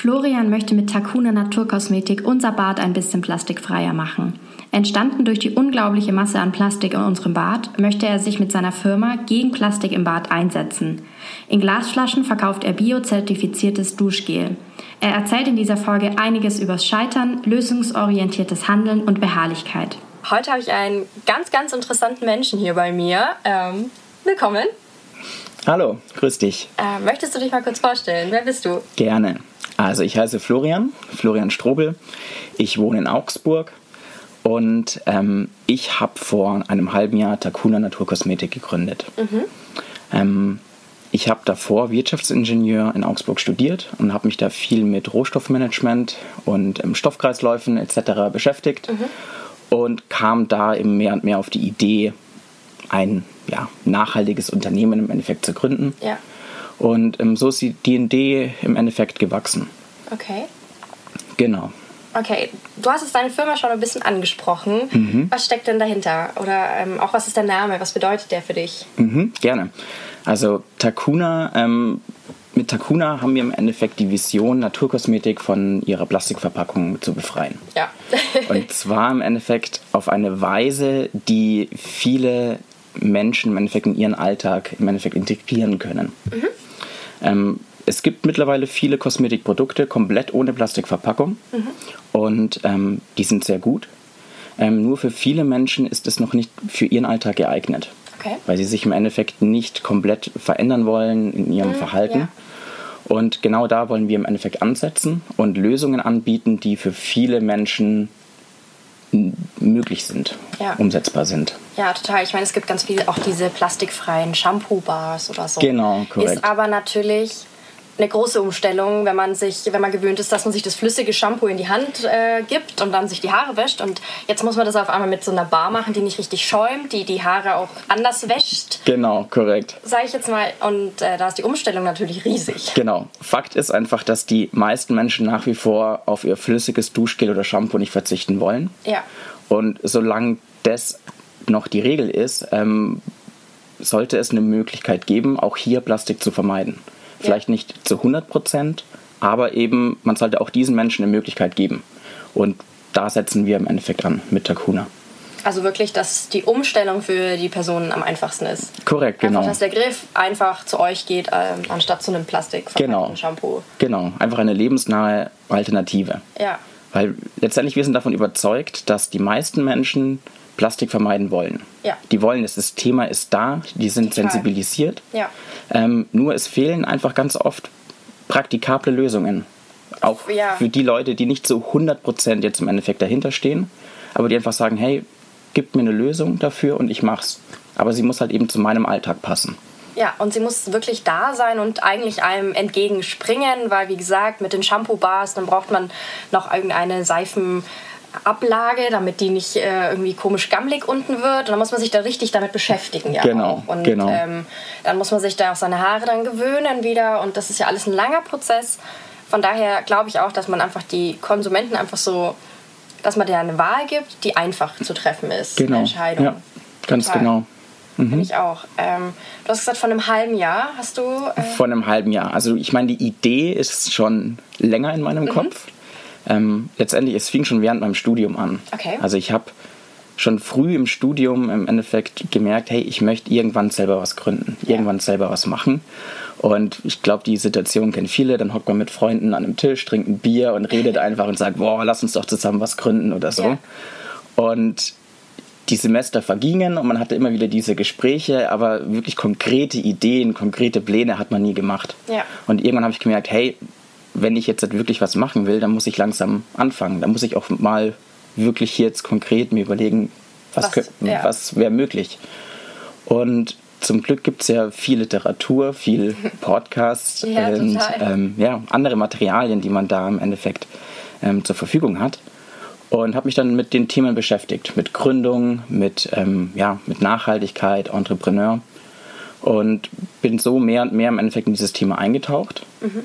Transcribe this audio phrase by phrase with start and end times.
[0.00, 4.40] Florian möchte mit Takuna Naturkosmetik unser Bad ein bisschen plastikfreier machen.
[4.72, 8.72] Entstanden durch die unglaubliche Masse an Plastik in unserem Bad, möchte er sich mit seiner
[8.72, 11.02] Firma gegen Plastik im Bad einsetzen.
[11.48, 14.56] In Glasflaschen verkauft er biozertifiziertes Duschgel.
[15.00, 19.98] Er erzählt in dieser Folge einiges übers Scheitern, lösungsorientiertes Handeln und Beharrlichkeit.
[20.30, 23.26] Heute habe ich einen ganz, ganz interessanten Menschen hier bei mir.
[23.44, 23.90] Ähm,
[24.24, 24.64] willkommen.
[25.66, 26.68] Hallo, grüß dich.
[26.78, 28.28] Äh, möchtest du dich mal kurz vorstellen?
[28.30, 28.80] Wer bist du?
[28.96, 29.36] Gerne.
[29.76, 31.96] Also ich heiße Florian, Florian Strobel.
[32.56, 33.72] Ich wohne in Augsburg
[34.42, 39.04] und ähm, ich habe vor einem halben Jahr Takuna Naturkosmetik gegründet.
[39.18, 39.44] Mhm.
[40.12, 40.58] Ähm,
[41.12, 46.16] ich habe davor Wirtschaftsingenieur in Augsburg studiert und habe mich da viel mit Rohstoffmanagement
[46.46, 48.32] und ähm, Stoffkreisläufen etc.
[48.32, 49.76] beschäftigt mhm.
[49.76, 52.14] und kam da eben mehr und mehr auf die Idee,
[52.88, 55.94] ein ja, nachhaltiges Unternehmen im Endeffekt zu gründen.
[56.00, 56.18] Ja.
[56.78, 59.68] Und ähm, so ist die D&D im Endeffekt gewachsen.
[60.10, 60.44] Okay.
[61.36, 61.70] Genau.
[62.12, 64.88] Okay, du hast es deine Firma schon ein bisschen angesprochen.
[64.90, 65.26] Mhm.
[65.30, 66.30] Was steckt denn dahinter?
[66.36, 67.78] Oder ähm, auch was ist der Name?
[67.78, 68.84] Was bedeutet der für dich?
[68.96, 69.70] Mhm, gerne.
[70.24, 72.00] Also Takuna, ähm,
[72.54, 77.58] mit Takuna haben wir im Endeffekt die Vision, Naturkosmetik von ihrer Plastikverpackung zu befreien.
[77.76, 77.90] Ja.
[78.48, 82.58] Und zwar im Endeffekt auf eine Weise, die viele
[82.94, 86.12] Menschen im Endeffekt in ihren Alltag im Endeffekt integrieren können.
[86.30, 86.48] Mhm.
[87.22, 91.66] Ähm, es gibt mittlerweile viele Kosmetikprodukte komplett ohne Plastikverpackung mhm.
[92.12, 93.88] und ähm, die sind sehr gut.
[94.58, 98.36] Ähm, nur für viele Menschen ist es noch nicht für ihren Alltag geeignet, okay.
[98.46, 102.18] weil sie sich im Endeffekt nicht komplett verändern wollen in ihrem mhm, Verhalten.
[102.20, 102.28] Ja.
[103.06, 108.08] Und genau da wollen wir im Endeffekt ansetzen und Lösungen anbieten, die für viele Menschen
[109.12, 110.74] möglich sind, ja.
[110.78, 111.56] umsetzbar sind.
[111.76, 112.22] Ja, total.
[112.22, 115.60] Ich meine, es gibt ganz viele auch diese plastikfreien Shampoo-Bars oder so.
[115.60, 116.36] Genau, korrekt.
[116.36, 117.46] Ist aber natürlich
[118.00, 121.12] eine große Umstellung, wenn man sich, wenn man gewöhnt ist, dass man sich das flüssige
[121.12, 123.80] Shampoo in die Hand äh, gibt und dann sich die Haare wäscht.
[123.80, 126.46] Und jetzt muss man das auf einmal mit so einer Bar machen, die nicht richtig
[126.46, 128.80] schäumt, die die Haare auch anders wäscht.
[128.86, 129.76] Genau, korrekt.
[129.82, 130.52] Sag ich jetzt mal.
[130.60, 132.72] Und äh, da ist die Umstellung natürlich riesig.
[132.74, 133.08] Genau.
[133.20, 137.44] Fakt ist einfach, dass die meisten Menschen nach wie vor auf ihr flüssiges Duschgel oder
[137.44, 138.70] Shampoo nicht verzichten wollen.
[138.84, 139.04] Ja.
[139.48, 140.98] Und solange das
[141.48, 143.02] noch die Regel ist, ähm,
[143.78, 146.78] sollte es eine Möglichkeit geben, auch hier Plastik zu vermeiden.
[147.20, 147.52] Vielleicht ja.
[147.52, 148.84] nicht zu 100 Prozent,
[149.20, 151.82] aber eben, man sollte auch diesen Menschen eine Möglichkeit geben.
[152.34, 152.56] Und
[152.92, 154.86] da setzen wir im Endeffekt an mit Takuna.
[155.42, 158.84] Also wirklich, dass die Umstellung für die Personen am einfachsten ist.
[158.84, 159.38] Korrekt, genau.
[159.38, 163.14] Einfach, dass der Griff einfach zu euch geht, äh, anstatt zu einem Plastik genau.
[163.16, 163.62] Shampoo.
[163.78, 166.20] Genau, einfach eine lebensnahe Alternative.
[166.38, 166.58] Ja.
[166.92, 170.18] Weil letztendlich wir sind davon überzeugt, dass die meisten Menschen
[170.60, 171.62] Plastik vermeiden wollen.
[171.84, 171.96] Ja.
[172.12, 174.30] Die wollen es, das Thema ist da, die sind Total.
[174.30, 175.00] sensibilisiert.
[175.14, 175.30] Ja.
[175.70, 177.70] Ähm, nur es fehlen einfach ganz oft
[178.28, 179.46] praktikable Lösungen.
[180.02, 180.56] Auch ja.
[180.56, 183.70] für die Leute, die nicht so 100% jetzt im Endeffekt dahinter stehen,
[184.12, 185.02] aber die einfach sagen, hey,
[185.54, 187.40] gib mir eine Lösung dafür und ich mach's.
[187.76, 189.56] Aber sie muss halt eben zu meinem Alltag passen.
[189.94, 194.52] Ja, und sie muss wirklich da sein und eigentlich einem entgegenspringen, weil wie gesagt, mit
[194.52, 195.90] den Shampoo-Bars, dann braucht man
[196.32, 197.64] noch irgendeine Seifen.
[198.24, 201.40] Ablage, damit die nicht äh, irgendwie komisch gammelig unten wird.
[201.40, 203.12] Und dann muss man sich da richtig damit beschäftigen.
[203.12, 203.68] Ja genau, auch.
[203.68, 204.08] Und genau.
[204.08, 204.46] Ähm,
[204.84, 207.20] dann muss man sich da auch seine Haare dann gewöhnen wieder.
[207.22, 208.78] Und das ist ja alles ein langer Prozess.
[209.28, 212.34] Von daher glaube ich auch, dass man einfach die Konsumenten einfach so,
[213.02, 215.56] dass man denen eine Wahl gibt, die einfach zu treffen ist.
[215.56, 215.78] Genau.
[215.78, 216.24] Entscheidung.
[216.24, 216.36] Ja,
[216.86, 217.20] ganz Total.
[217.20, 217.46] genau.
[217.96, 218.20] Mhm.
[218.20, 218.64] ich auch.
[218.78, 219.12] Ähm,
[219.44, 221.02] du hast gesagt, von einem halben Jahr hast du.
[221.36, 222.34] Äh von einem halben Jahr.
[222.34, 225.28] Also ich meine, die Idee ist schon länger in meinem mhm.
[225.28, 225.66] Kopf.
[226.26, 228.60] Ähm, letztendlich, es fing schon während meinem Studium an.
[228.72, 228.98] Okay.
[229.00, 229.44] Also ich habe
[230.16, 234.70] schon früh im Studium im Endeffekt gemerkt, hey, ich möchte irgendwann selber was gründen, ja.
[234.70, 235.80] irgendwann selber was machen.
[236.36, 238.36] Und ich glaube, die Situation kennen viele.
[238.36, 241.38] Dann hockt man mit Freunden an einem Tisch, trinkt ein Bier und redet einfach und
[241.38, 243.42] sagt, boah, lass uns doch zusammen was gründen oder so.
[243.42, 243.58] Ja.
[244.36, 244.94] Und
[245.70, 250.80] die Semester vergingen und man hatte immer wieder diese Gespräche, aber wirklich konkrete Ideen, konkrete
[250.80, 251.94] Pläne hat man nie gemacht.
[252.08, 252.24] Ja.
[252.46, 253.56] Und irgendwann habe ich gemerkt, hey,
[254.22, 257.00] wenn ich jetzt wirklich was machen will, dann muss ich langsam anfangen.
[257.00, 257.94] Dann muss ich auch mal
[258.36, 260.10] wirklich jetzt konkret mir überlegen,
[260.54, 261.24] was, was, ja.
[261.24, 262.18] was wäre möglich.
[263.06, 268.96] Und zum Glück gibt es ja viel Literatur, viel Podcasts ja, und ähm, ja, andere
[268.96, 270.66] Materialien, die man da im Endeffekt
[271.22, 272.18] ähm, zur Verfügung hat.
[272.90, 277.88] Und habe mich dann mit den Themen beschäftigt, mit Gründung, mit, ähm, ja, mit Nachhaltigkeit,
[277.88, 278.60] Entrepreneur.
[279.42, 279.88] Und
[280.22, 282.66] bin so mehr und mehr im Endeffekt in dieses Thema eingetaucht.
[282.80, 283.04] Mhm.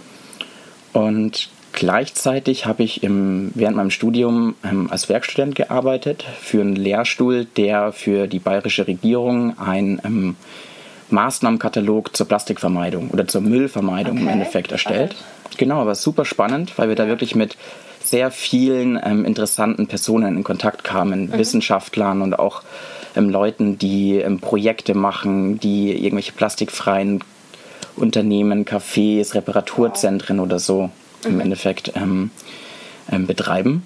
[0.95, 7.45] Und gleichzeitig habe ich im, während meinem Studium ähm, als Werkstudent gearbeitet für einen Lehrstuhl,
[7.57, 10.37] der für die bayerische Regierung ein ähm,
[11.09, 14.21] Maßnahmenkatalog zur Plastikvermeidung oder zur Müllvermeidung okay.
[14.21, 15.15] im Endeffekt erstellt.
[15.45, 15.55] Okay.
[15.57, 17.57] Genau, aber super spannend, weil wir da wirklich mit
[18.01, 21.37] sehr vielen ähm, interessanten Personen in Kontakt kamen, mhm.
[21.37, 22.63] Wissenschaftlern und auch
[23.17, 27.19] ähm, Leuten, die ähm, Projekte machen, die irgendwelche plastikfreien
[27.95, 30.89] Unternehmen, Cafés, Reparaturzentren oder so
[31.23, 31.29] mhm.
[31.29, 32.31] im Endeffekt ähm,
[33.11, 33.83] ähm, betreiben.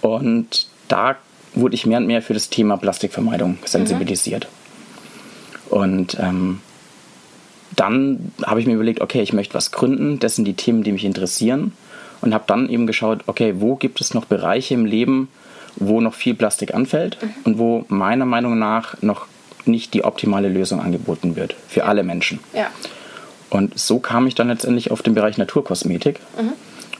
[0.00, 1.16] Und da
[1.54, 4.46] wurde ich mehr und mehr für das Thema Plastikvermeidung sensibilisiert.
[4.46, 5.76] Mhm.
[5.76, 6.60] Und ähm,
[7.74, 10.92] dann habe ich mir überlegt, okay, ich möchte was gründen, das sind die Themen, die
[10.92, 11.72] mich interessieren
[12.20, 15.28] und habe dann eben geschaut, okay, wo gibt es noch Bereiche im Leben,
[15.76, 17.34] wo noch viel Plastik anfällt mhm.
[17.44, 19.26] und wo meiner Meinung nach noch
[19.66, 22.40] nicht die optimale Lösung angeboten wird für alle Menschen.
[22.52, 22.68] Ja.
[23.54, 26.54] Und so kam ich dann letztendlich auf den Bereich Naturkosmetik, mhm.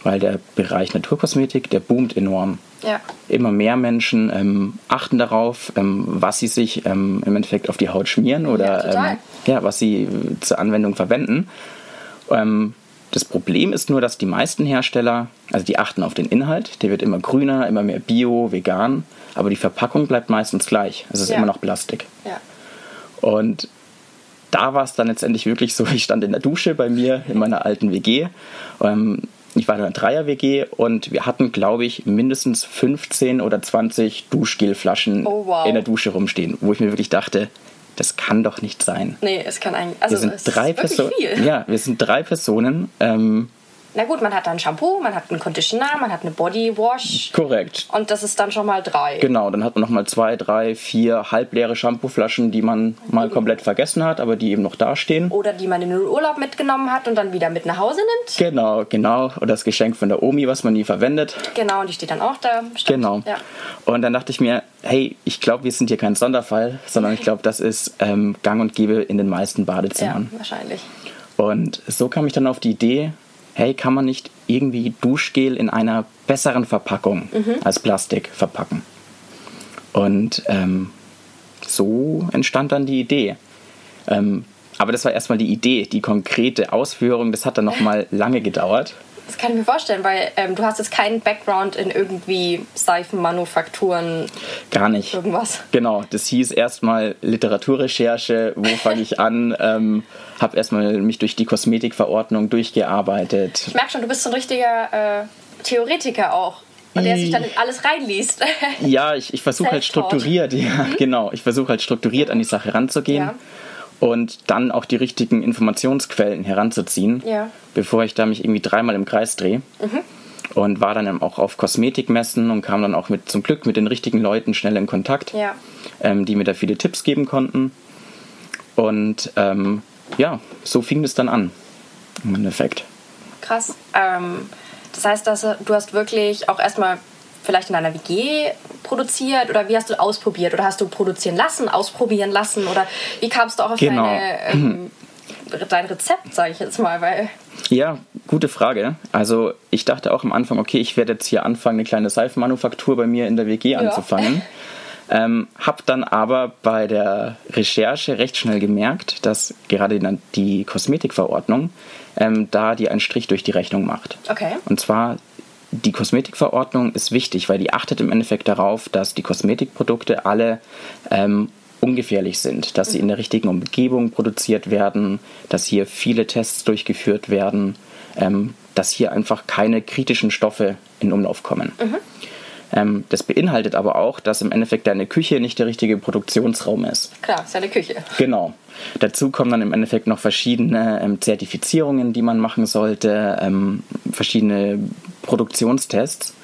[0.04, 2.58] weil der Bereich Naturkosmetik, der boomt enorm.
[2.82, 3.00] Ja.
[3.28, 7.88] Immer mehr Menschen ähm, achten darauf, ähm, was sie sich ähm, im Endeffekt auf die
[7.88, 10.06] Haut schmieren oder ja, ähm, ja was sie
[10.42, 11.48] zur Anwendung verwenden.
[12.30, 12.74] Ähm,
[13.10, 16.90] das Problem ist nur, dass die meisten Hersteller, also die achten auf den Inhalt, der
[16.90, 19.02] wird immer grüner, immer mehr bio, vegan,
[19.34, 21.04] aber die Verpackung bleibt meistens gleich.
[21.10, 21.36] Es ist ja.
[21.36, 22.06] immer noch Plastik.
[22.24, 22.40] Ja.
[23.20, 23.68] Und
[24.54, 27.38] da war es dann letztendlich wirklich so, ich stand in der Dusche bei mir in
[27.38, 28.28] meiner alten WG.
[28.82, 29.22] Ähm,
[29.56, 35.26] ich war in einer Dreier-WG und wir hatten, glaube ich, mindestens 15 oder 20 Duschgelflaschen
[35.26, 35.66] oh, wow.
[35.66, 37.48] in der Dusche rumstehen, wo ich mir wirklich dachte,
[37.94, 39.16] das kann doch nicht sein.
[39.20, 40.02] Nee, es kann eigentlich.
[40.02, 41.12] Also wir sind drei Personen.
[41.44, 42.90] Ja, wir sind drei Personen.
[42.98, 43.48] Ähm,
[43.94, 47.30] na gut, man hat dann Shampoo, man hat einen Conditioner, man hat eine Bodywash.
[47.32, 47.86] Korrekt.
[47.92, 49.18] Und das ist dann schon mal drei.
[49.18, 54.04] Genau, dann hat man nochmal zwei, drei, vier halbleere Shampooflaschen, die man mal komplett vergessen
[54.04, 55.30] hat, aber die eben noch dastehen.
[55.30, 58.36] Oder die man in den Urlaub mitgenommen hat und dann wieder mit nach Hause nimmt.
[58.36, 59.26] Genau, genau.
[59.36, 61.36] Oder das Geschenk von der Omi, was man nie verwendet.
[61.54, 62.62] Genau, und die steht dann auch da.
[62.74, 62.86] Stimmt.
[62.86, 63.22] Genau.
[63.26, 63.36] Ja.
[63.84, 67.20] Und dann dachte ich mir, hey, ich glaube, wir sind hier kein Sonderfall, sondern ich
[67.20, 70.28] glaube, das ist ähm, gang und gäbe in den meisten Badezimmern.
[70.32, 70.80] Ja, wahrscheinlich.
[71.36, 73.12] Und so kam ich dann auf die Idee,
[73.54, 77.56] hey, kann man nicht irgendwie Duschgel in einer besseren Verpackung mhm.
[77.64, 78.82] als Plastik verpacken?
[79.92, 80.90] Und ähm,
[81.66, 83.36] so entstand dann die Idee.
[84.08, 84.44] Ähm,
[84.76, 88.94] aber das war erstmal die Idee, die konkrete Ausführung, das hat dann nochmal lange gedauert.
[89.26, 94.26] Das kann ich mir vorstellen, weil ähm, du hast jetzt keinen Background in irgendwie Seifenmanufakturen.
[94.70, 95.14] Gar nicht.
[95.14, 95.60] Irgendwas.
[95.72, 100.02] Genau, das hieß erstmal Literaturrecherche, wo fange ich an, ähm,
[100.40, 103.64] habe erstmal mich durch die Kosmetikverordnung durchgearbeitet.
[103.66, 105.24] Ich merke schon, du bist so ein richtiger äh,
[105.62, 106.62] Theoretiker auch.
[106.94, 108.44] Und der sich dann alles reinliest.
[108.80, 110.96] ja, ich, ich versuche halt strukturiert, ja, mhm.
[110.96, 111.32] genau.
[111.32, 113.24] Ich versuche halt strukturiert an die Sache ranzugehen.
[113.24, 113.34] Ja
[114.04, 117.48] und dann auch die richtigen Informationsquellen heranzuziehen, ja.
[117.72, 119.62] bevor ich da mich irgendwie dreimal im Kreis drehe.
[119.80, 120.00] Mhm.
[120.54, 123.86] Und war dann auch auf Kosmetikmessen und kam dann auch mit zum Glück mit den
[123.86, 125.54] richtigen Leuten schnell in Kontakt, ja.
[126.02, 127.72] ähm, die mir da viele Tipps geben konnten.
[128.76, 129.80] Und ähm,
[130.18, 131.50] ja, so fing es dann an,
[132.24, 132.84] im Endeffekt.
[133.40, 133.74] Krass.
[133.94, 134.50] Ähm,
[134.92, 136.98] das heißt, dass du hast wirklich auch erstmal
[137.44, 138.50] vielleicht in einer WG
[138.82, 142.86] produziert oder wie hast du ausprobiert oder hast du produzieren lassen, ausprobieren lassen oder
[143.20, 144.04] wie kamst du auch auf genau.
[144.04, 144.90] deine, ähm,
[145.68, 147.28] dein Rezept, sage ich jetzt mal, weil
[147.70, 148.96] ja, gute Frage.
[149.12, 152.96] Also ich dachte auch am Anfang, okay, ich werde jetzt hier anfangen, eine kleine Seifenmanufaktur
[152.96, 153.78] bei mir in der WG ja.
[153.78, 154.42] anzufangen.
[155.10, 160.00] Ähm, hab dann aber bei der Recherche recht schnell gemerkt, dass gerade
[160.34, 161.70] die Kosmetikverordnung
[162.16, 164.16] ähm, da die einen Strich durch die Rechnung macht.
[164.30, 164.52] Okay.
[164.64, 165.16] Und zwar
[165.82, 170.60] die Kosmetikverordnung ist wichtig, weil die achtet im Endeffekt darauf, dass die Kosmetikprodukte alle
[171.10, 171.48] ähm,
[171.80, 177.28] ungefährlich sind, dass sie in der richtigen Umgebung produziert werden, dass hier viele Tests durchgeführt
[177.28, 177.76] werden,
[178.16, 181.72] ähm, dass hier einfach keine kritischen Stoffe in Umlauf kommen.
[181.78, 181.96] Mhm.
[182.72, 187.20] Ähm, das beinhaltet aber auch, dass im Endeffekt deine Küche nicht der richtige Produktionsraum ist.
[187.22, 187.96] Klar, ist ja eine Küche.
[188.18, 188.54] Genau.
[188.98, 194.80] Dazu kommen dann im Endeffekt noch verschiedene ähm, Zertifizierungen, die man machen sollte, ähm, verschiedene
[195.26, 196.34] Produktionstests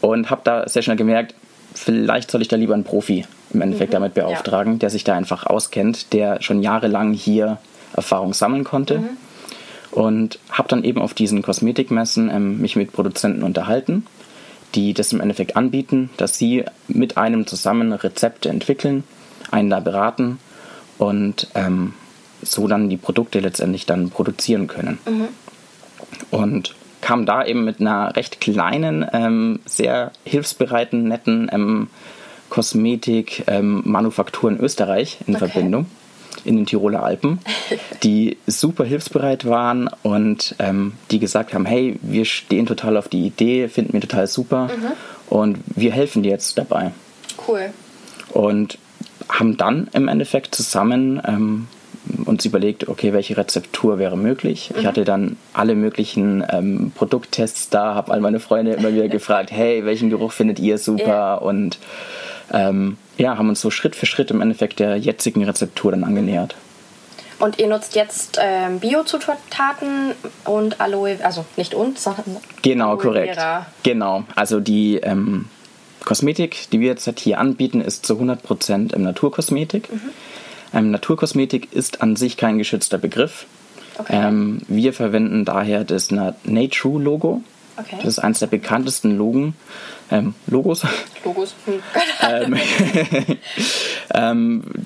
[0.00, 1.34] und habe da sehr schnell gemerkt,
[1.74, 4.78] vielleicht soll ich da lieber einen Profi im Endeffekt mhm, damit beauftragen, ja.
[4.80, 7.58] der sich da einfach auskennt, der schon jahrelang hier
[7.94, 8.98] Erfahrung sammeln konnte.
[8.98, 9.08] Mhm.
[9.92, 14.04] Und habe dann eben auf diesen Kosmetikmessen ähm, mich mit Produzenten unterhalten
[14.76, 19.04] die das im Endeffekt anbieten, dass sie mit einem zusammen Rezepte entwickeln,
[19.50, 20.38] einen da beraten
[20.98, 21.94] und ähm,
[22.42, 24.98] so dann die Produkte letztendlich dann produzieren können.
[25.06, 25.28] Mhm.
[26.30, 26.74] Und
[27.06, 31.86] kam da eben mit einer recht kleinen, ähm, sehr hilfsbereiten, netten ähm,
[32.50, 35.48] Kosmetik-Manufaktur in Österreich in okay.
[35.48, 35.86] Verbindung
[36.44, 37.38] in den Tiroler Alpen,
[38.02, 43.24] die super hilfsbereit waren und ähm, die gesagt haben, hey, wir stehen total auf die
[43.24, 44.90] Idee, finden wir total super mhm.
[45.30, 46.90] und wir helfen dir jetzt dabei.
[47.46, 47.70] Cool.
[48.30, 48.78] Und
[49.28, 51.68] haben dann im Endeffekt zusammen ähm,
[52.24, 54.70] uns überlegt, okay, welche Rezeptur wäre möglich.
[54.72, 54.80] Mhm.
[54.80, 59.50] Ich hatte dann alle möglichen ähm, Produkttests da, habe all meine Freunde immer wieder gefragt,
[59.50, 61.06] hey, welchen Geruch findet ihr super?
[61.06, 61.34] Ja.
[61.34, 61.78] Und
[62.52, 66.54] ähm, ja, haben uns so Schritt für Schritt im Endeffekt der jetzigen Rezeptur dann angenähert.
[67.38, 70.12] Und ihr nutzt jetzt ähm, Biozutaten
[70.44, 73.34] und Aloe, also nicht uns, sondern genau Aloe korrekt.
[73.34, 73.66] Vera.
[73.82, 75.46] Genau, also die ähm,
[76.04, 79.92] Kosmetik, die wir jetzt halt hier anbieten, ist zu 100% im Naturkosmetik.
[79.92, 80.10] Mhm.
[80.74, 83.46] Ähm, Naturkosmetik ist an sich kein geschützter Begriff.
[83.98, 84.12] Okay.
[84.14, 87.42] Ähm, wir verwenden daher das Nature-Logo.
[87.78, 87.96] Okay.
[87.98, 89.54] Das ist eines der bekanntesten Logen,
[90.10, 90.86] ähm, Logos.
[91.24, 91.54] Logos.
[91.66, 92.54] Hm.
[94.14, 94.62] ähm,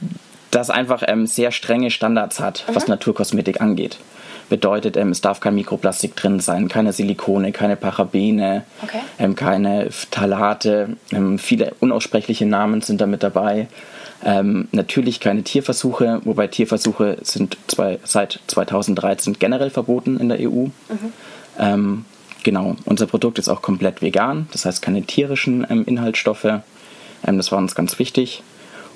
[0.51, 2.75] das einfach ähm, sehr strenge Standards hat, mhm.
[2.75, 3.99] was Naturkosmetik angeht.
[4.49, 8.99] Bedeutet, ähm, es darf kein Mikroplastik drin sein, keine Silikone, keine Parabene, okay.
[9.21, 10.97] ähm, keine Phthalate.
[11.13, 13.69] Ähm, viele unaussprechliche Namen sind da mit dabei.
[14.25, 20.67] Ähm, natürlich keine Tierversuche, wobei Tierversuche sind zwei, seit 2013 generell verboten in der EU.
[20.67, 20.73] Mhm.
[21.59, 22.05] Ähm,
[22.43, 26.45] Genau, unser Produkt ist auch komplett vegan, das heißt keine tierischen ähm, Inhaltsstoffe.
[26.45, 26.63] Ähm,
[27.37, 28.43] das war uns ganz wichtig.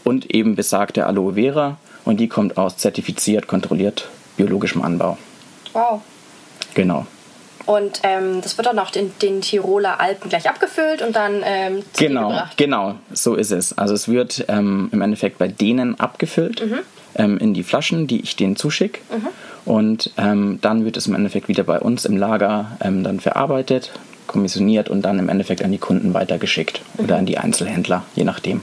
[0.02, 5.18] Und eben besagte Aloe Vera und die kommt aus zertifiziert, kontrolliert biologischem Anbau.
[5.72, 6.02] Wow.
[6.74, 7.06] Genau.
[7.66, 11.82] Und ähm, das wird dann auch in den Tiroler Alpen gleich abgefüllt und dann ähm,
[11.96, 12.56] Genau, gebracht.
[12.56, 13.76] genau, so ist es.
[13.76, 16.78] Also es wird ähm, im Endeffekt bei denen abgefüllt mhm.
[17.14, 19.00] ähm, in die Flaschen, die ich denen zuschicke.
[19.10, 19.28] Mhm.
[19.64, 23.92] Und ähm, dann wird es im Endeffekt wieder bei uns im Lager ähm, dann verarbeitet,
[24.26, 27.04] kommissioniert und dann im Endeffekt an die Kunden weitergeschickt mhm.
[27.04, 28.60] oder an die Einzelhändler, je nachdem.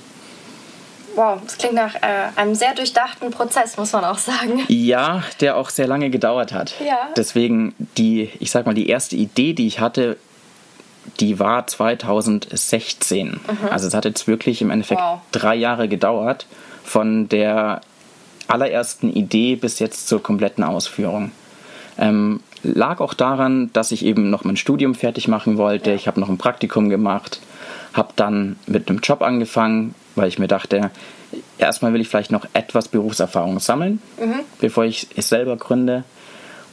[1.15, 4.63] Wow, das klingt nach äh, einem sehr durchdachten Prozess, muss man auch sagen.
[4.67, 6.73] Ja, der auch sehr lange gedauert hat.
[6.85, 7.09] Ja.
[7.15, 10.17] Deswegen die, ich sag mal, die erste Idee, die ich hatte,
[11.19, 13.27] die war 2016.
[13.27, 13.39] Mhm.
[13.69, 15.19] Also es hat jetzt wirklich im Endeffekt wow.
[15.31, 16.45] drei Jahre gedauert
[16.83, 17.81] von der
[18.47, 21.31] allerersten Idee bis jetzt zur kompletten Ausführung.
[21.97, 25.91] Ähm, lag auch daran, dass ich eben noch mein Studium fertig machen wollte.
[25.91, 25.95] Ja.
[25.95, 27.39] Ich habe noch ein Praktikum gemacht,
[27.93, 30.91] habe dann mit einem Job angefangen, weil ich mir dachte,
[31.57, 34.41] erstmal will ich vielleicht noch etwas Berufserfahrung sammeln, mhm.
[34.59, 36.03] bevor ich es selber gründe.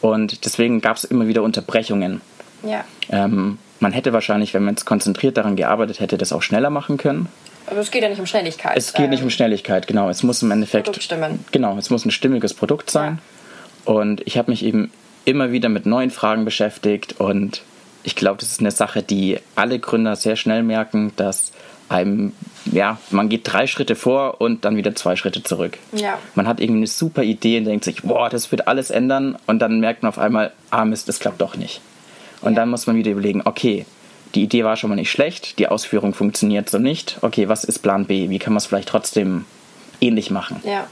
[0.00, 2.20] Und deswegen gab es immer wieder Unterbrechungen.
[2.62, 2.84] Ja.
[3.10, 6.96] Ähm, man hätte wahrscheinlich, wenn man es konzentriert daran gearbeitet hätte, das auch schneller machen
[6.96, 7.28] können.
[7.66, 8.76] Aber es geht ja nicht um Schnelligkeit.
[8.76, 10.08] Es geht ähm, nicht um Schnelligkeit, genau.
[10.08, 10.84] Es muss im Endeffekt.
[10.84, 11.44] Produkt stimmen.
[11.52, 13.18] Genau, es muss ein stimmiges Produkt sein.
[13.86, 13.92] Ja.
[13.92, 14.90] Und ich habe mich eben
[15.24, 17.62] immer wieder mit neuen Fragen beschäftigt und
[18.02, 21.52] ich glaube, das ist eine Sache, die alle Gründer sehr schnell merken, dass
[21.88, 22.32] einem,
[22.66, 25.78] ja, man geht drei Schritte vor und dann wieder zwei Schritte zurück.
[25.92, 26.18] Ja.
[26.34, 29.60] Man hat irgendwie eine super Idee und denkt sich, boah, das wird alles ändern und
[29.60, 31.80] dann merkt man auf einmal, ah Mist, das klappt doch nicht.
[32.40, 32.60] Und ja.
[32.60, 33.86] dann muss man wieder überlegen, okay,
[34.34, 37.18] die Idee war schon mal nicht schlecht, die Ausführung funktioniert so nicht.
[37.22, 38.28] Okay, was ist Plan B?
[38.28, 39.46] Wie kann man es vielleicht trotzdem
[40.00, 40.60] ähnlich machen?
[40.64, 40.86] Ja.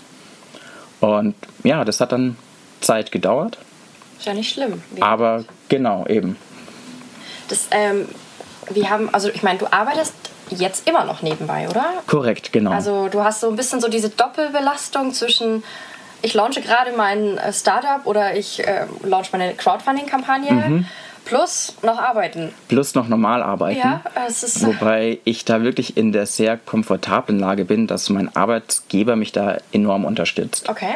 [1.00, 2.36] Und ja, das hat dann
[2.80, 3.58] Zeit gedauert.
[4.18, 4.82] Ist ja nicht schlimm.
[5.00, 6.36] Aber genau, eben.
[7.48, 8.08] Das, ähm,
[8.70, 10.14] wir haben, also ich meine, du arbeitest
[10.50, 11.84] jetzt immer noch nebenbei, oder?
[12.06, 12.72] Korrekt, genau.
[12.72, 15.62] Also du hast so ein bisschen so diese Doppelbelastung zwischen
[16.22, 20.52] ich launche gerade mein äh, Startup oder ich äh, launche meine Crowdfunding-Kampagne.
[20.52, 20.86] Mhm
[21.26, 22.52] Plus noch arbeiten.
[22.68, 23.80] Plus noch normal arbeiten.
[23.80, 28.34] Ja, es ist Wobei ich da wirklich in der sehr komfortablen Lage bin, dass mein
[28.36, 30.68] Arbeitgeber mich da enorm unterstützt.
[30.68, 30.94] Okay.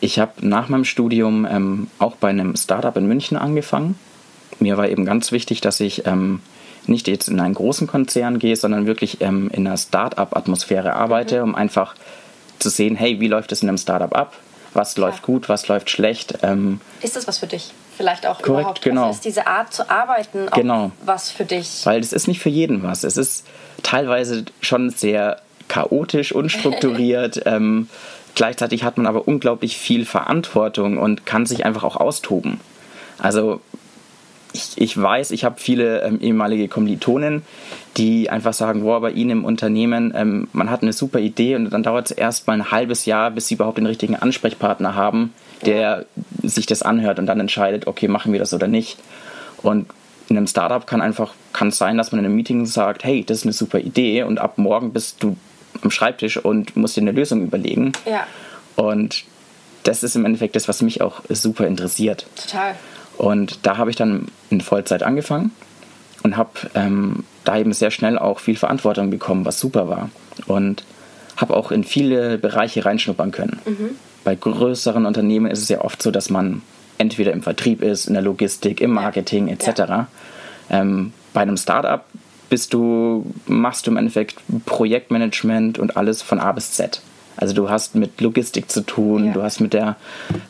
[0.00, 3.98] Ich habe nach meinem Studium ähm, auch bei einem Startup in München angefangen.
[4.60, 6.40] Mir war eben ganz wichtig, dass ich ähm,
[6.86, 11.50] nicht jetzt in einen großen Konzern gehe, sondern wirklich ähm, in einer Startup-Atmosphäre arbeite, mhm.
[11.50, 11.94] um einfach
[12.58, 14.36] zu sehen, hey, wie läuft es in einem Startup ab?
[14.72, 15.10] Was Klar.
[15.10, 16.38] läuft gut, was läuft schlecht?
[16.42, 17.72] Ähm, ist das was für dich?
[18.00, 18.82] vielleicht auch Korrekt, überhaupt.
[18.82, 19.02] Genau.
[19.02, 20.90] Also ist diese Art zu arbeiten auch genau.
[21.04, 21.84] was für dich?
[21.84, 23.04] Weil es ist nicht für jeden was.
[23.04, 23.46] Es ist
[23.82, 27.42] teilweise schon sehr chaotisch, unstrukturiert.
[27.46, 27.90] ähm,
[28.34, 32.58] gleichzeitig hat man aber unglaublich viel Verantwortung und kann sich einfach auch austoben.
[33.18, 33.60] Also
[34.52, 37.42] ich, ich weiß, ich habe viele ähm, ehemalige Kommilitonen,
[37.96, 41.70] die einfach sagen, boah, bei ihnen im Unternehmen, ähm, man hat eine super Idee und
[41.70, 45.32] dann dauert es erst mal ein halbes Jahr, bis sie überhaupt den richtigen Ansprechpartner haben,
[45.64, 46.06] der
[46.42, 48.98] sich das anhört und dann entscheidet, okay, machen wir das oder nicht.
[49.62, 49.86] Und
[50.28, 53.24] in einem Startup kann einfach kann es sein, dass man in einem Meeting sagt, hey,
[53.24, 55.36] das ist eine super Idee und ab morgen bist du
[55.82, 57.92] am Schreibtisch und musst dir eine Lösung überlegen.
[58.06, 58.26] Ja.
[58.76, 59.24] Und
[59.82, 62.26] das ist im Endeffekt das, was mich auch super interessiert.
[62.36, 62.76] Total.
[63.20, 65.50] Und da habe ich dann in Vollzeit angefangen
[66.22, 70.08] und habe ähm, da eben sehr schnell auch viel Verantwortung bekommen, was super war.
[70.46, 70.84] Und
[71.36, 73.60] habe auch in viele Bereiche reinschnuppern können.
[73.66, 73.90] Mhm.
[74.24, 76.62] Bei größeren Unternehmen ist es ja oft so, dass man
[76.96, 79.66] entweder im Vertrieb ist, in der Logistik, im Marketing etc.
[79.76, 80.06] Ja.
[80.70, 82.02] Ähm, bei einem Startup
[82.48, 87.02] bist du, machst du im Endeffekt Projektmanagement und alles von A bis Z.
[87.36, 89.32] Also du hast mit Logistik zu tun, ja.
[89.32, 89.96] du hast mit der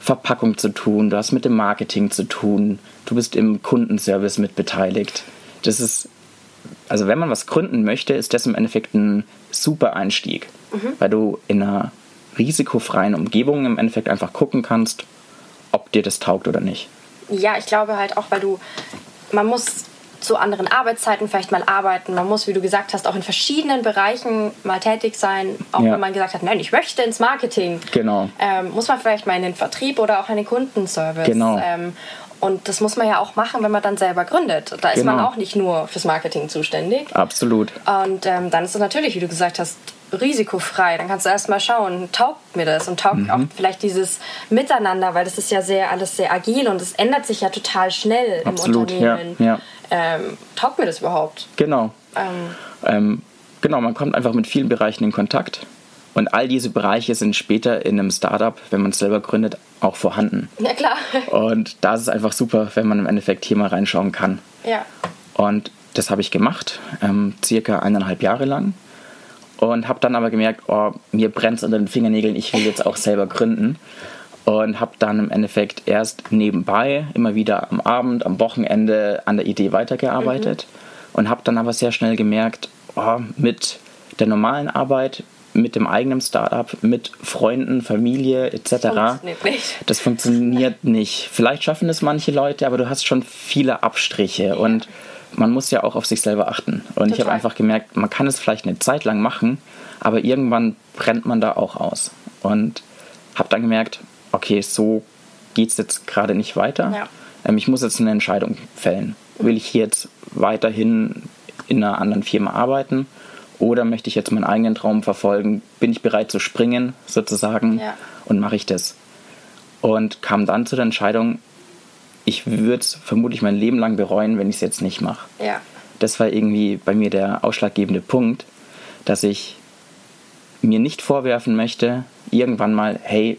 [0.01, 4.57] Verpackung zu tun, du hast mit dem Marketing zu tun, du bist im Kundenservice mit
[4.57, 5.23] beteiligt.
[5.63, 6.09] Das ist,
[6.89, 10.95] also wenn man was gründen möchte, ist das im Endeffekt ein super Einstieg, mhm.
[10.99, 11.93] weil du in einer
[12.39, 15.05] risikofreien Umgebung im Endeffekt einfach gucken kannst,
[15.73, 16.89] ob dir das taugt oder nicht.
[17.29, 18.59] Ja, ich glaube halt auch, weil du,
[19.33, 19.85] man muss
[20.21, 22.15] zu anderen Arbeitszeiten vielleicht mal arbeiten.
[22.15, 25.57] Man muss, wie du gesagt hast, auch in verschiedenen Bereichen mal tätig sein.
[25.73, 25.93] Auch ja.
[25.93, 27.81] wenn man gesagt hat, nein, ich möchte ins Marketing.
[27.93, 28.29] Genau.
[28.39, 31.27] Ähm, muss man vielleicht mal in den Vertrieb oder auch in den Kundenservice.
[31.27, 31.59] Genau.
[31.59, 31.95] Ähm,
[32.41, 34.75] und das muss man ja auch machen, wenn man dann selber gründet.
[34.81, 35.29] Da ist man genau.
[35.29, 37.15] auch nicht nur fürs Marketing zuständig.
[37.15, 37.71] Absolut.
[37.87, 39.77] Und ähm, dann ist es natürlich, wie du gesagt hast,
[40.13, 40.97] risikofrei.
[40.99, 43.31] Dann kannst du erstmal schauen, taugt mir das und taugt mhm.
[43.31, 47.27] auch vielleicht dieses Miteinander, weil das ist ja sehr alles sehr agil und es ändert
[47.27, 49.37] sich ja total schnell Absolut, im Unternehmen.
[49.39, 49.61] Ja, ja.
[49.91, 51.49] Ähm, taugt mir das überhaupt?
[51.57, 51.91] Genau.
[52.17, 53.23] Ähm, ähm,
[53.61, 55.67] genau, man kommt einfach mit vielen Bereichen in Kontakt.
[56.15, 59.97] Und all diese Bereiche sind später in einem Startup, wenn man es selber gründet, auch
[59.97, 60.49] vorhanden.
[60.59, 60.97] Ja, klar.
[61.31, 64.41] Und da ist es einfach super, wenn man im Endeffekt hier mal reinschauen kann.
[64.65, 64.85] Ja.
[65.35, 68.75] Und das habe ich gemacht, ähm, circa eineinhalb Jahre lang.
[69.61, 72.87] Und habe dann aber gemerkt, oh, mir brennt es unter den Fingernägeln, ich will jetzt
[72.87, 73.77] auch selber gründen.
[74.47, 79.47] Und habe dann im Endeffekt erst nebenbei, immer wieder am Abend, am Wochenende an der
[79.47, 80.67] Idee weitergearbeitet.
[80.67, 81.11] Mhm.
[81.13, 83.79] Und habe dann aber sehr schnell gemerkt, oh, mit
[84.19, 88.71] der normalen Arbeit mit dem eigenen Startup, mit Freunden, Familie etc.
[88.71, 89.77] Funktioniert nicht.
[89.87, 91.29] Das funktioniert nicht.
[91.33, 94.55] Vielleicht schaffen es manche Leute, aber du hast schon viele Abstriche ja.
[94.55, 94.89] und
[95.33, 96.83] man muss ja auch auf sich selber achten.
[96.89, 97.13] Und Total.
[97.13, 99.59] ich habe einfach gemerkt, man kann es vielleicht eine Zeit lang machen,
[100.01, 102.11] aber irgendwann brennt man da auch aus.
[102.43, 102.83] Und
[103.35, 104.01] habe dann gemerkt,
[104.33, 105.03] okay, so
[105.55, 106.93] geht es jetzt gerade nicht weiter.
[106.95, 107.09] Ja.
[107.45, 109.17] Ähm, ich muss jetzt eine Entscheidung fällen.
[109.39, 111.23] Will ich jetzt weiterhin
[111.69, 113.07] in einer anderen Firma arbeiten
[113.59, 115.63] oder möchte ich jetzt meinen eigenen Traum verfolgen?
[115.79, 117.79] Bin ich bereit zu springen, sozusagen?
[117.79, 117.95] Ja.
[118.25, 118.97] Und mache ich das?
[119.81, 121.39] Und kam dann zu der Entscheidung,
[122.31, 125.27] ich würde es vermutlich mein Leben lang bereuen, wenn ich es jetzt nicht mache.
[125.45, 125.61] Ja.
[125.99, 128.47] Das war irgendwie bei mir der ausschlaggebende Punkt,
[129.05, 129.57] dass ich
[130.63, 133.39] mir nicht vorwerfen möchte, irgendwann mal, hey,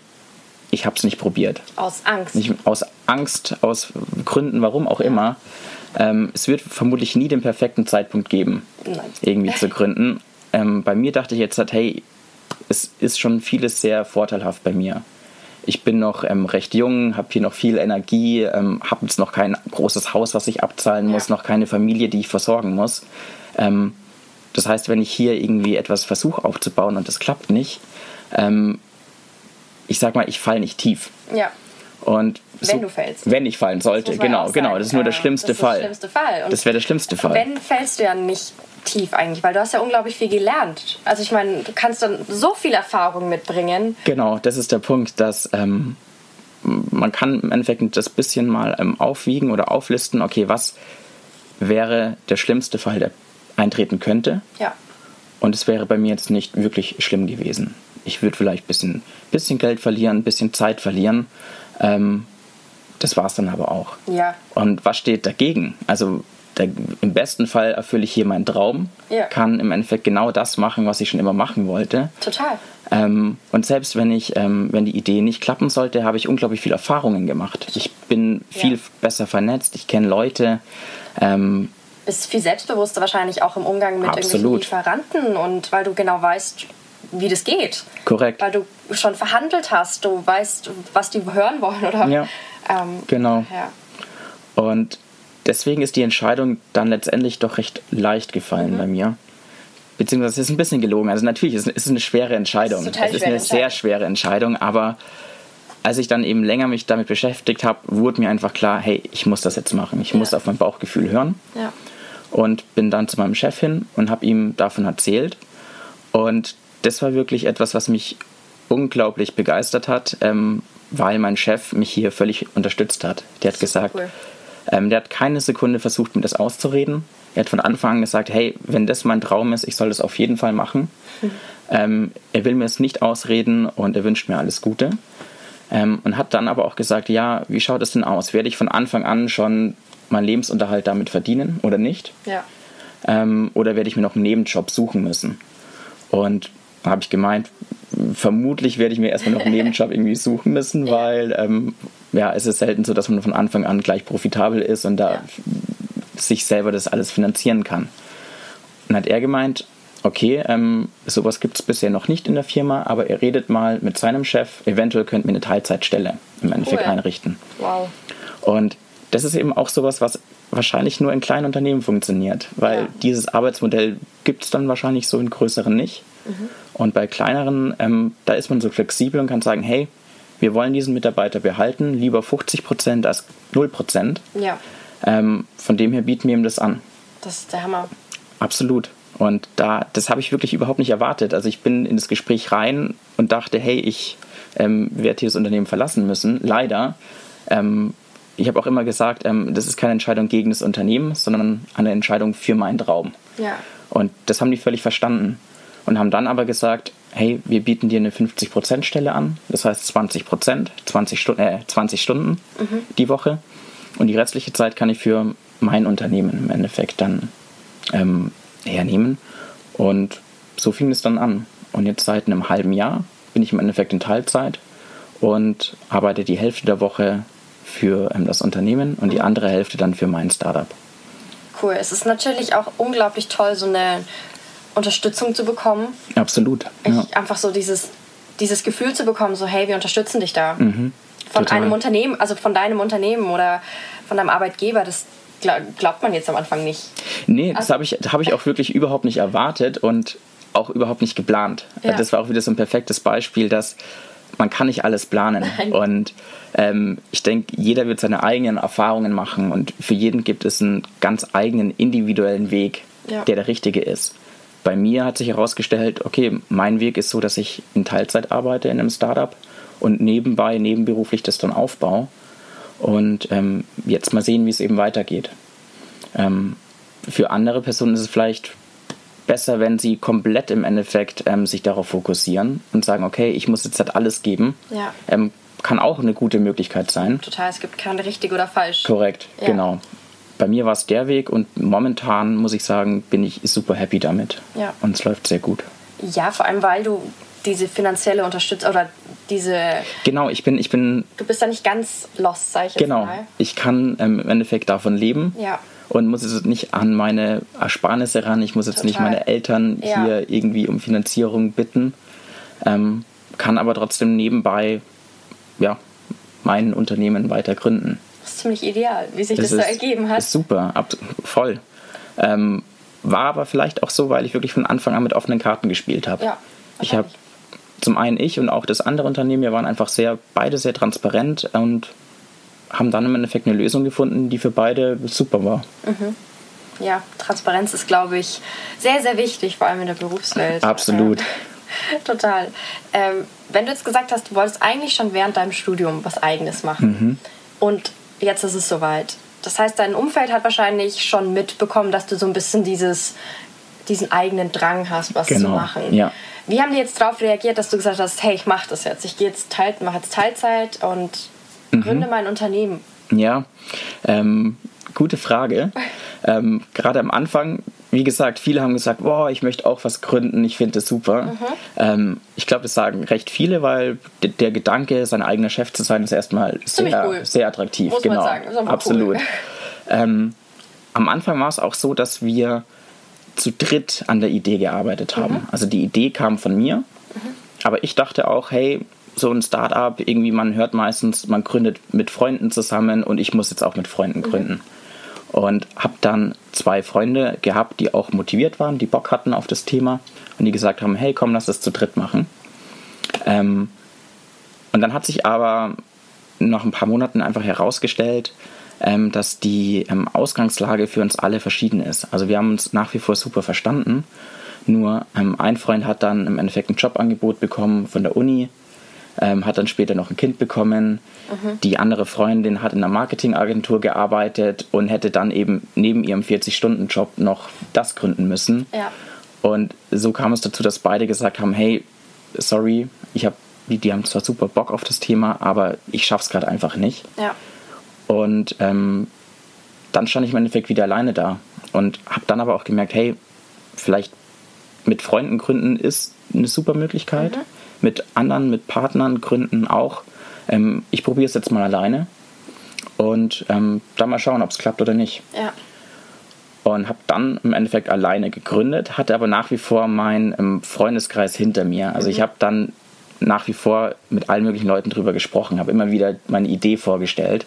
[0.72, 1.62] ich habe es nicht probiert.
[1.78, 2.36] Aus Angst.
[2.36, 3.94] Nicht, aus Angst, aus
[4.26, 5.06] Gründen, warum auch ja.
[5.06, 5.38] immer.
[5.98, 9.00] Ähm, es wird vermutlich nie den perfekten Zeitpunkt geben, Nein.
[9.22, 10.20] irgendwie zu gründen.
[10.52, 12.04] Ähm, bei mir dachte ich jetzt, halt, hey,
[12.68, 15.02] es ist schon vieles sehr vorteilhaft bei mir.
[15.66, 19.32] Ich bin noch ähm, recht jung, habe hier noch viel Energie, ähm, habe jetzt noch
[19.32, 21.36] kein großes Haus, was ich abzahlen muss, ja.
[21.36, 23.04] noch keine Familie, die ich versorgen muss.
[23.58, 23.94] Ähm,
[24.54, 27.80] das heißt, wenn ich hier irgendwie etwas versuche aufzubauen und das klappt nicht,
[28.36, 28.80] ähm,
[29.88, 31.10] ich sag mal, ich falle nicht tief.
[31.34, 31.52] Ja.
[32.02, 33.30] Und wenn so, du fällst.
[33.30, 34.78] Wenn ich fallen sollte, genau, genau.
[34.78, 35.76] Das ist nur der schlimmste das Fall.
[35.76, 36.44] Der schlimmste Fall.
[36.46, 37.34] Und das wäre der schlimmste Fall.
[37.34, 41.00] Wenn fällst du ja nicht tief eigentlich, weil du hast ja unglaublich viel gelernt.
[41.06, 43.96] Also ich meine, du kannst dann so viel Erfahrung mitbringen.
[44.06, 45.96] Genau, das ist der Punkt, dass ähm,
[46.64, 50.76] man kann im Endeffekt das bisschen mal ähm, aufwiegen oder auflisten, okay, was
[51.60, 53.12] wäre der schlimmste Fall, der
[53.56, 54.42] eintreten könnte.
[54.60, 54.74] Ja.
[55.40, 57.76] Und es wäre bei mir jetzt nicht wirklich schlimm gewesen.
[58.06, 61.28] Ich würde vielleicht ein bisschen, bisschen Geld verlieren, ein bisschen Zeit verlieren.
[61.80, 62.26] Ähm,
[63.00, 63.98] das war es dann aber auch.
[64.08, 64.36] Ja.
[64.54, 65.76] Und was steht dagegen?
[65.88, 66.24] Also
[66.62, 66.70] der,
[67.02, 69.26] im besten Fall erfülle ich hier meinen Traum, ja.
[69.26, 72.10] kann im Endeffekt genau das machen, was ich schon immer machen wollte.
[72.20, 72.60] Total.
[72.92, 76.62] Ähm, und selbst wenn ich, ähm, wenn die Idee nicht klappen sollte, habe ich unglaublich
[76.62, 77.68] viele Erfahrungen gemacht.
[77.76, 78.80] Ich bin viel ja.
[79.00, 80.60] besser vernetzt, ich kenne Leute.
[81.20, 81.70] Ähm,
[82.06, 84.34] bist viel selbstbewusster wahrscheinlich auch im Umgang mit absolut.
[84.34, 86.66] irgendwelchen Lieferanten und weil du genau weißt,
[87.12, 87.84] wie das geht.
[88.06, 88.42] Korrekt.
[88.42, 92.08] Weil du schon verhandelt hast, du weißt, was die hören wollen, oder?
[92.08, 92.28] Ja.
[92.70, 93.46] Ähm, genau.
[93.52, 93.72] Ja.
[94.62, 95.00] Und
[95.46, 98.78] deswegen ist die Entscheidung dann letztendlich doch recht leicht gefallen mhm.
[98.78, 99.18] bei mir.
[99.98, 101.10] Beziehungsweise es ist ein bisschen gelogen.
[101.10, 102.88] Also natürlich ist es eine schwere Entscheidung.
[102.88, 104.98] Es ist, es ist eine sehr schwere Entscheidung, aber
[105.84, 109.26] als ich dann eben länger mich damit beschäftigt habe, wurde mir einfach klar, hey, ich
[109.26, 110.02] muss das jetzt machen.
[110.02, 110.18] Ich ja.
[110.18, 111.36] muss auf mein Bauchgefühl hören.
[111.56, 111.74] Ja.
[112.32, 115.38] Und bin dann zu meinem Chef hin und habe ihm davon erzählt.
[116.12, 118.16] Und das war wirklich etwas, was mich
[118.70, 123.24] unglaublich begeistert hat, ähm, weil mein Chef mich hier völlig unterstützt hat.
[123.44, 124.10] Der hat gesagt, cool.
[124.72, 127.04] Ähm, der hat keine Sekunde versucht, mir das auszureden.
[127.36, 130.02] Er hat von Anfang an gesagt, hey, wenn das mein Traum ist, ich soll das
[130.02, 130.90] auf jeden Fall machen.
[131.22, 131.32] Mhm.
[131.70, 134.92] Ähm, er will mir es nicht ausreden und er wünscht mir alles Gute.
[135.72, 138.34] Ähm, und hat dann aber auch gesagt, ja, wie schaut es denn aus?
[138.34, 139.76] Werde ich von Anfang an schon
[140.10, 142.14] meinen Lebensunterhalt damit verdienen oder nicht?
[142.26, 142.44] Ja.
[143.08, 145.40] Ähm, oder werde ich mir noch einen Nebenjob suchen müssen?
[146.10, 146.52] Und
[146.84, 147.50] habe ich gemeint,
[148.14, 151.76] vermutlich werde ich mir erstmal noch einen Nebenjob irgendwie suchen müssen, weil ähm,
[152.14, 155.14] ja, es ist selten so, dass man von Anfang an gleich profitabel ist und da
[155.14, 155.24] ja.
[156.18, 157.90] sich selber das alles finanzieren kann.
[158.90, 159.66] Und hat er gemeint,
[160.04, 163.80] okay, ähm, sowas gibt es bisher noch nicht in der Firma, aber er redet mal
[163.82, 166.92] mit seinem Chef, eventuell könnte mir eine Teilzeitstelle im Endeffekt cool.
[166.92, 167.38] einrichten.
[167.60, 167.90] Wow.
[168.42, 168.78] Und
[169.12, 170.20] das ist eben auch sowas, was
[170.52, 172.88] wahrscheinlich nur in kleinen Unternehmen funktioniert, weil ja.
[173.04, 176.04] dieses Arbeitsmodell gibt es dann wahrscheinlich so in größeren nicht.
[176.26, 176.50] Mhm.
[176.74, 179.88] Und bei kleineren, ähm, da ist man so flexibel und kann sagen, hey,
[180.42, 184.22] wir wollen diesen Mitarbeiter behalten, lieber 50 Prozent als 0 Prozent.
[184.34, 184.60] Ja.
[185.06, 186.82] Ähm, von dem her bieten wir ihm das an.
[187.22, 187.88] Das ist der Hammer.
[188.40, 188.90] Absolut.
[189.18, 191.34] Und da, das habe ich wirklich überhaupt nicht erwartet.
[191.34, 194.18] Also ich bin in das Gespräch rein und dachte, hey, ich
[194.56, 196.40] ähm, werde hier das Unternehmen verlassen müssen.
[196.42, 196.96] Leider.
[197.48, 197.94] Ähm,
[198.38, 201.92] ich habe auch immer gesagt, ähm, das ist keine Entscheidung gegen das Unternehmen, sondern eine
[201.92, 203.14] Entscheidung für meinen Traum.
[203.38, 203.58] Ja.
[203.92, 205.40] Und das haben die völlig verstanden.
[205.86, 209.38] Und haben dann aber gesagt, hey, wir bieten dir eine 50%-Stelle an.
[209.50, 210.26] Das heißt 20
[210.86, 212.84] 20, Stu äh, 20 Stunden mhm.
[212.98, 213.40] die Woche.
[213.98, 217.30] Und die restliche Zeit kann ich für mein Unternehmen im Endeffekt dann
[217.94, 218.32] ähm,
[218.66, 219.18] hernehmen.
[219.74, 220.22] Und
[220.58, 221.46] so fing es dann an.
[221.72, 224.60] Und jetzt seit einem halben Jahr bin ich im Endeffekt in Teilzeit
[225.20, 227.24] und arbeite die Hälfte der Woche
[227.64, 230.68] für ähm, das Unternehmen und die andere Hälfte dann für mein Startup.
[231.62, 231.76] Cool.
[231.80, 234.04] Es ist natürlich auch unglaublich toll, so eine
[234.76, 235.88] Unterstützung zu bekommen.
[236.16, 236.66] Absolut.
[236.86, 237.04] Ja.
[237.08, 237.90] Ich, einfach so dieses,
[238.40, 240.56] dieses Gefühl zu bekommen, so hey, wir unterstützen dich da.
[240.58, 240.94] Mhm,
[241.32, 241.62] von total.
[241.62, 243.62] einem Unternehmen, also von deinem Unternehmen oder
[244.08, 245.06] von deinem Arbeitgeber, das
[245.78, 246.82] glaubt man jetzt am Anfang nicht.
[247.28, 250.18] Nee, das also habe ich, hab ich auch wirklich überhaupt nicht erwartet und
[250.54, 251.66] auch überhaupt nicht geplant.
[251.84, 251.94] Ja.
[251.96, 253.76] Das war auch wieder so ein perfektes Beispiel, dass
[254.38, 255.46] man kann nicht alles planen.
[255.58, 255.72] Nein.
[255.72, 256.14] Und
[256.54, 260.84] ähm, ich denke, jeder wird seine eigenen Erfahrungen machen und für jeden gibt es einen
[261.00, 263.24] ganz eigenen individuellen Weg, ja.
[263.24, 264.16] der der richtige ist.
[264.64, 268.70] Bei mir hat sich herausgestellt, okay, mein Weg ist so, dass ich in Teilzeit arbeite
[268.70, 269.36] in einem Startup
[269.80, 272.08] und nebenbei, nebenberuflich das dann aufbaue.
[272.80, 275.30] Und ähm, jetzt mal sehen, wie es eben weitergeht.
[276.16, 276.56] Ähm,
[277.08, 278.54] für andere Personen ist es vielleicht
[279.28, 283.64] besser, wenn sie komplett im Endeffekt ähm, sich darauf fokussieren und sagen, okay, ich muss
[283.64, 284.56] jetzt halt alles geben.
[284.70, 284.94] Ja.
[285.08, 285.32] Ähm,
[285.64, 287.22] kann auch eine gute Möglichkeit sein.
[287.22, 288.84] Total, es gibt keine richtig oder falsch.
[288.84, 289.48] Korrekt, ja.
[289.48, 289.80] genau.
[290.42, 294.00] Bei mir war es der Weg und momentan muss ich sagen, bin ich super happy
[294.00, 294.42] damit.
[294.56, 294.74] Ja.
[294.82, 295.64] Und es läuft sehr gut.
[296.02, 297.00] Ja, vor allem, weil du
[297.46, 298.90] diese finanzielle Unterstützung oder
[299.30, 299.56] diese.
[300.04, 301.04] Genau, ich bin, ich bin.
[301.18, 303.06] Du bist da nicht ganz lost, sag ich jetzt genau.
[303.06, 303.18] mal.
[303.18, 303.28] Genau.
[303.38, 305.36] Ich kann ähm, im Endeffekt davon leben.
[305.38, 305.60] Ja.
[305.90, 308.42] Und muss jetzt nicht an meine Ersparnisse ran.
[308.42, 308.88] Ich muss jetzt Total.
[308.88, 310.04] nicht meine Eltern ja.
[310.04, 311.94] hier irgendwie um Finanzierung bitten.
[312.66, 313.06] Ähm,
[313.38, 314.82] kann aber trotzdem nebenbei
[315.60, 315.78] ja,
[316.44, 318.00] mein Unternehmen weiter gründen.
[318.42, 320.20] Ist ziemlich ideal, wie sich das, das so ergeben hat.
[320.20, 321.60] Ist super, ab, voll.
[322.18, 322.64] Ähm,
[323.04, 326.08] war aber vielleicht auch so, weil ich wirklich von Anfang an mit offenen Karten gespielt
[326.08, 326.26] habe.
[326.26, 326.38] Ja,
[326.82, 327.10] ich habe
[327.82, 331.50] zum einen ich und auch das andere Unternehmen, wir waren einfach sehr, beide sehr transparent
[331.54, 331.90] und
[332.70, 335.64] haben dann im Endeffekt eine Lösung gefunden, die für beide super war.
[335.86, 336.16] Mhm.
[336.80, 338.42] Ja, Transparenz ist, glaube ich,
[338.80, 340.64] sehr, sehr wichtig, vor allem in der Berufswelt.
[340.64, 341.20] Absolut.
[341.20, 341.26] Ja.
[342.04, 342.48] Total.
[342.94, 346.64] Ähm, wenn du jetzt gesagt hast, du wolltest eigentlich schon während deinem Studium was Eigenes
[346.64, 347.18] machen mhm.
[347.60, 349.16] und jetzt ist es soweit.
[349.42, 353.16] Das heißt, dein Umfeld hat wahrscheinlich schon mitbekommen, dass du so ein bisschen dieses,
[353.88, 355.50] diesen eigenen Drang hast, was genau.
[355.50, 355.94] zu machen.
[355.94, 356.12] Ja.
[356.48, 359.06] Wie haben die jetzt darauf reagiert, dass du gesagt hast, hey, ich mache das jetzt,
[359.06, 361.30] ich gehe jetzt teil, mache jetzt Teilzeit und
[361.72, 361.82] mhm.
[361.82, 362.82] gründe mein Unternehmen?
[363.12, 363.46] Ja,
[364.06, 364.58] ähm,
[364.94, 365.72] gute Frage.
[366.24, 370.44] ähm, Gerade am Anfang, wie gesagt, viele haben gesagt, boah, ich möchte auch was gründen,
[370.44, 371.24] ich finde das super.
[371.24, 371.38] Mhm.
[371.78, 376.04] Ähm, ich glaube, das sagen recht viele, weil der Gedanke, sein eigener Chef zu sein,
[376.04, 377.26] ist erstmal sehr, cool.
[377.26, 377.92] sehr attraktiv.
[377.92, 378.26] Muss genau.
[378.66, 379.18] Absolut.
[379.18, 379.22] Cool.
[379.90, 380.36] Ähm,
[380.94, 382.64] am Anfang war es auch so, dass wir
[383.36, 385.34] zu dritt an der Idee gearbeitet haben.
[385.34, 385.48] Mhm.
[385.52, 386.86] Also die Idee kam von mir, mhm.
[387.64, 392.10] aber ich dachte auch, hey, so ein Startup, irgendwie man hört meistens, man gründet mit
[392.10, 394.24] Freunden zusammen und ich muss jetzt auch mit Freunden mhm.
[394.24, 394.54] gründen.
[394.54, 394.81] Mhm.
[395.32, 399.64] Und habe dann zwei Freunde gehabt, die auch motiviert waren, die Bock hatten auf das
[399.64, 400.02] Thema
[400.38, 402.28] und die gesagt haben, hey, komm, lass das zu dritt machen.
[403.26, 403.70] Ähm,
[404.74, 405.76] und dann hat sich aber
[406.40, 408.34] nach ein paar Monaten einfach herausgestellt,
[408.82, 412.08] ähm, dass die ähm, Ausgangslage für uns alle verschieden ist.
[412.12, 414.04] Also wir haben uns nach wie vor super verstanden.
[414.66, 418.50] Nur ähm, ein Freund hat dann im Endeffekt ein Jobangebot bekommen von der Uni,
[419.20, 421.00] ähm, hat dann später noch ein Kind bekommen.
[421.30, 421.60] Mhm.
[421.62, 427.18] Die andere Freundin hat in einer Marketingagentur gearbeitet und hätte dann eben neben ihrem 40-Stunden-Job
[427.18, 428.68] noch das gründen müssen.
[428.74, 428.92] Ja.
[429.42, 431.84] Und so kam es dazu, dass beide gesagt haben, hey,
[432.38, 433.36] sorry, ich habe
[433.68, 437.06] die, die haben zwar super Bock auf das Thema, aber ich schaff's gerade einfach nicht.
[437.18, 437.36] Ja.
[438.08, 439.08] Und ähm,
[439.92, 441.40] dann stand ich im Endeffekt wieder alleine da
[441.72, 443.16] und habe dann aber auch gemerkt, hey,
[443.76, 444.12] vielleicht
[444.86, 447.38] mit Freunden gründen ist eine super Möglichkeit.
[447.38, 447.42] Mhm.
[447.82, 450.04] Mit anderen, mit Partnern gründen auch.
[450.48, 452.08] Ähm, ich probiere es jetzt mal alleine
[452.98, 455.22] und ähm, dann mal schauen, ob es klappt oder nicht.
[455.36, 455.54] Ja.
[456.64, 461.36] Und habe dann im Endeffekt alleine gegründet, hatte aber nach wie vor meinen ähm, Freundeskreis
[461.36, 461.96] hinter mir.
[461.96, 462.74] Also ich habe dann
[463.20, 467.46] nach wie vor mit allen möglichen Leuten drüber gesprochen, habe immer wieder meine Idee vorgestellt.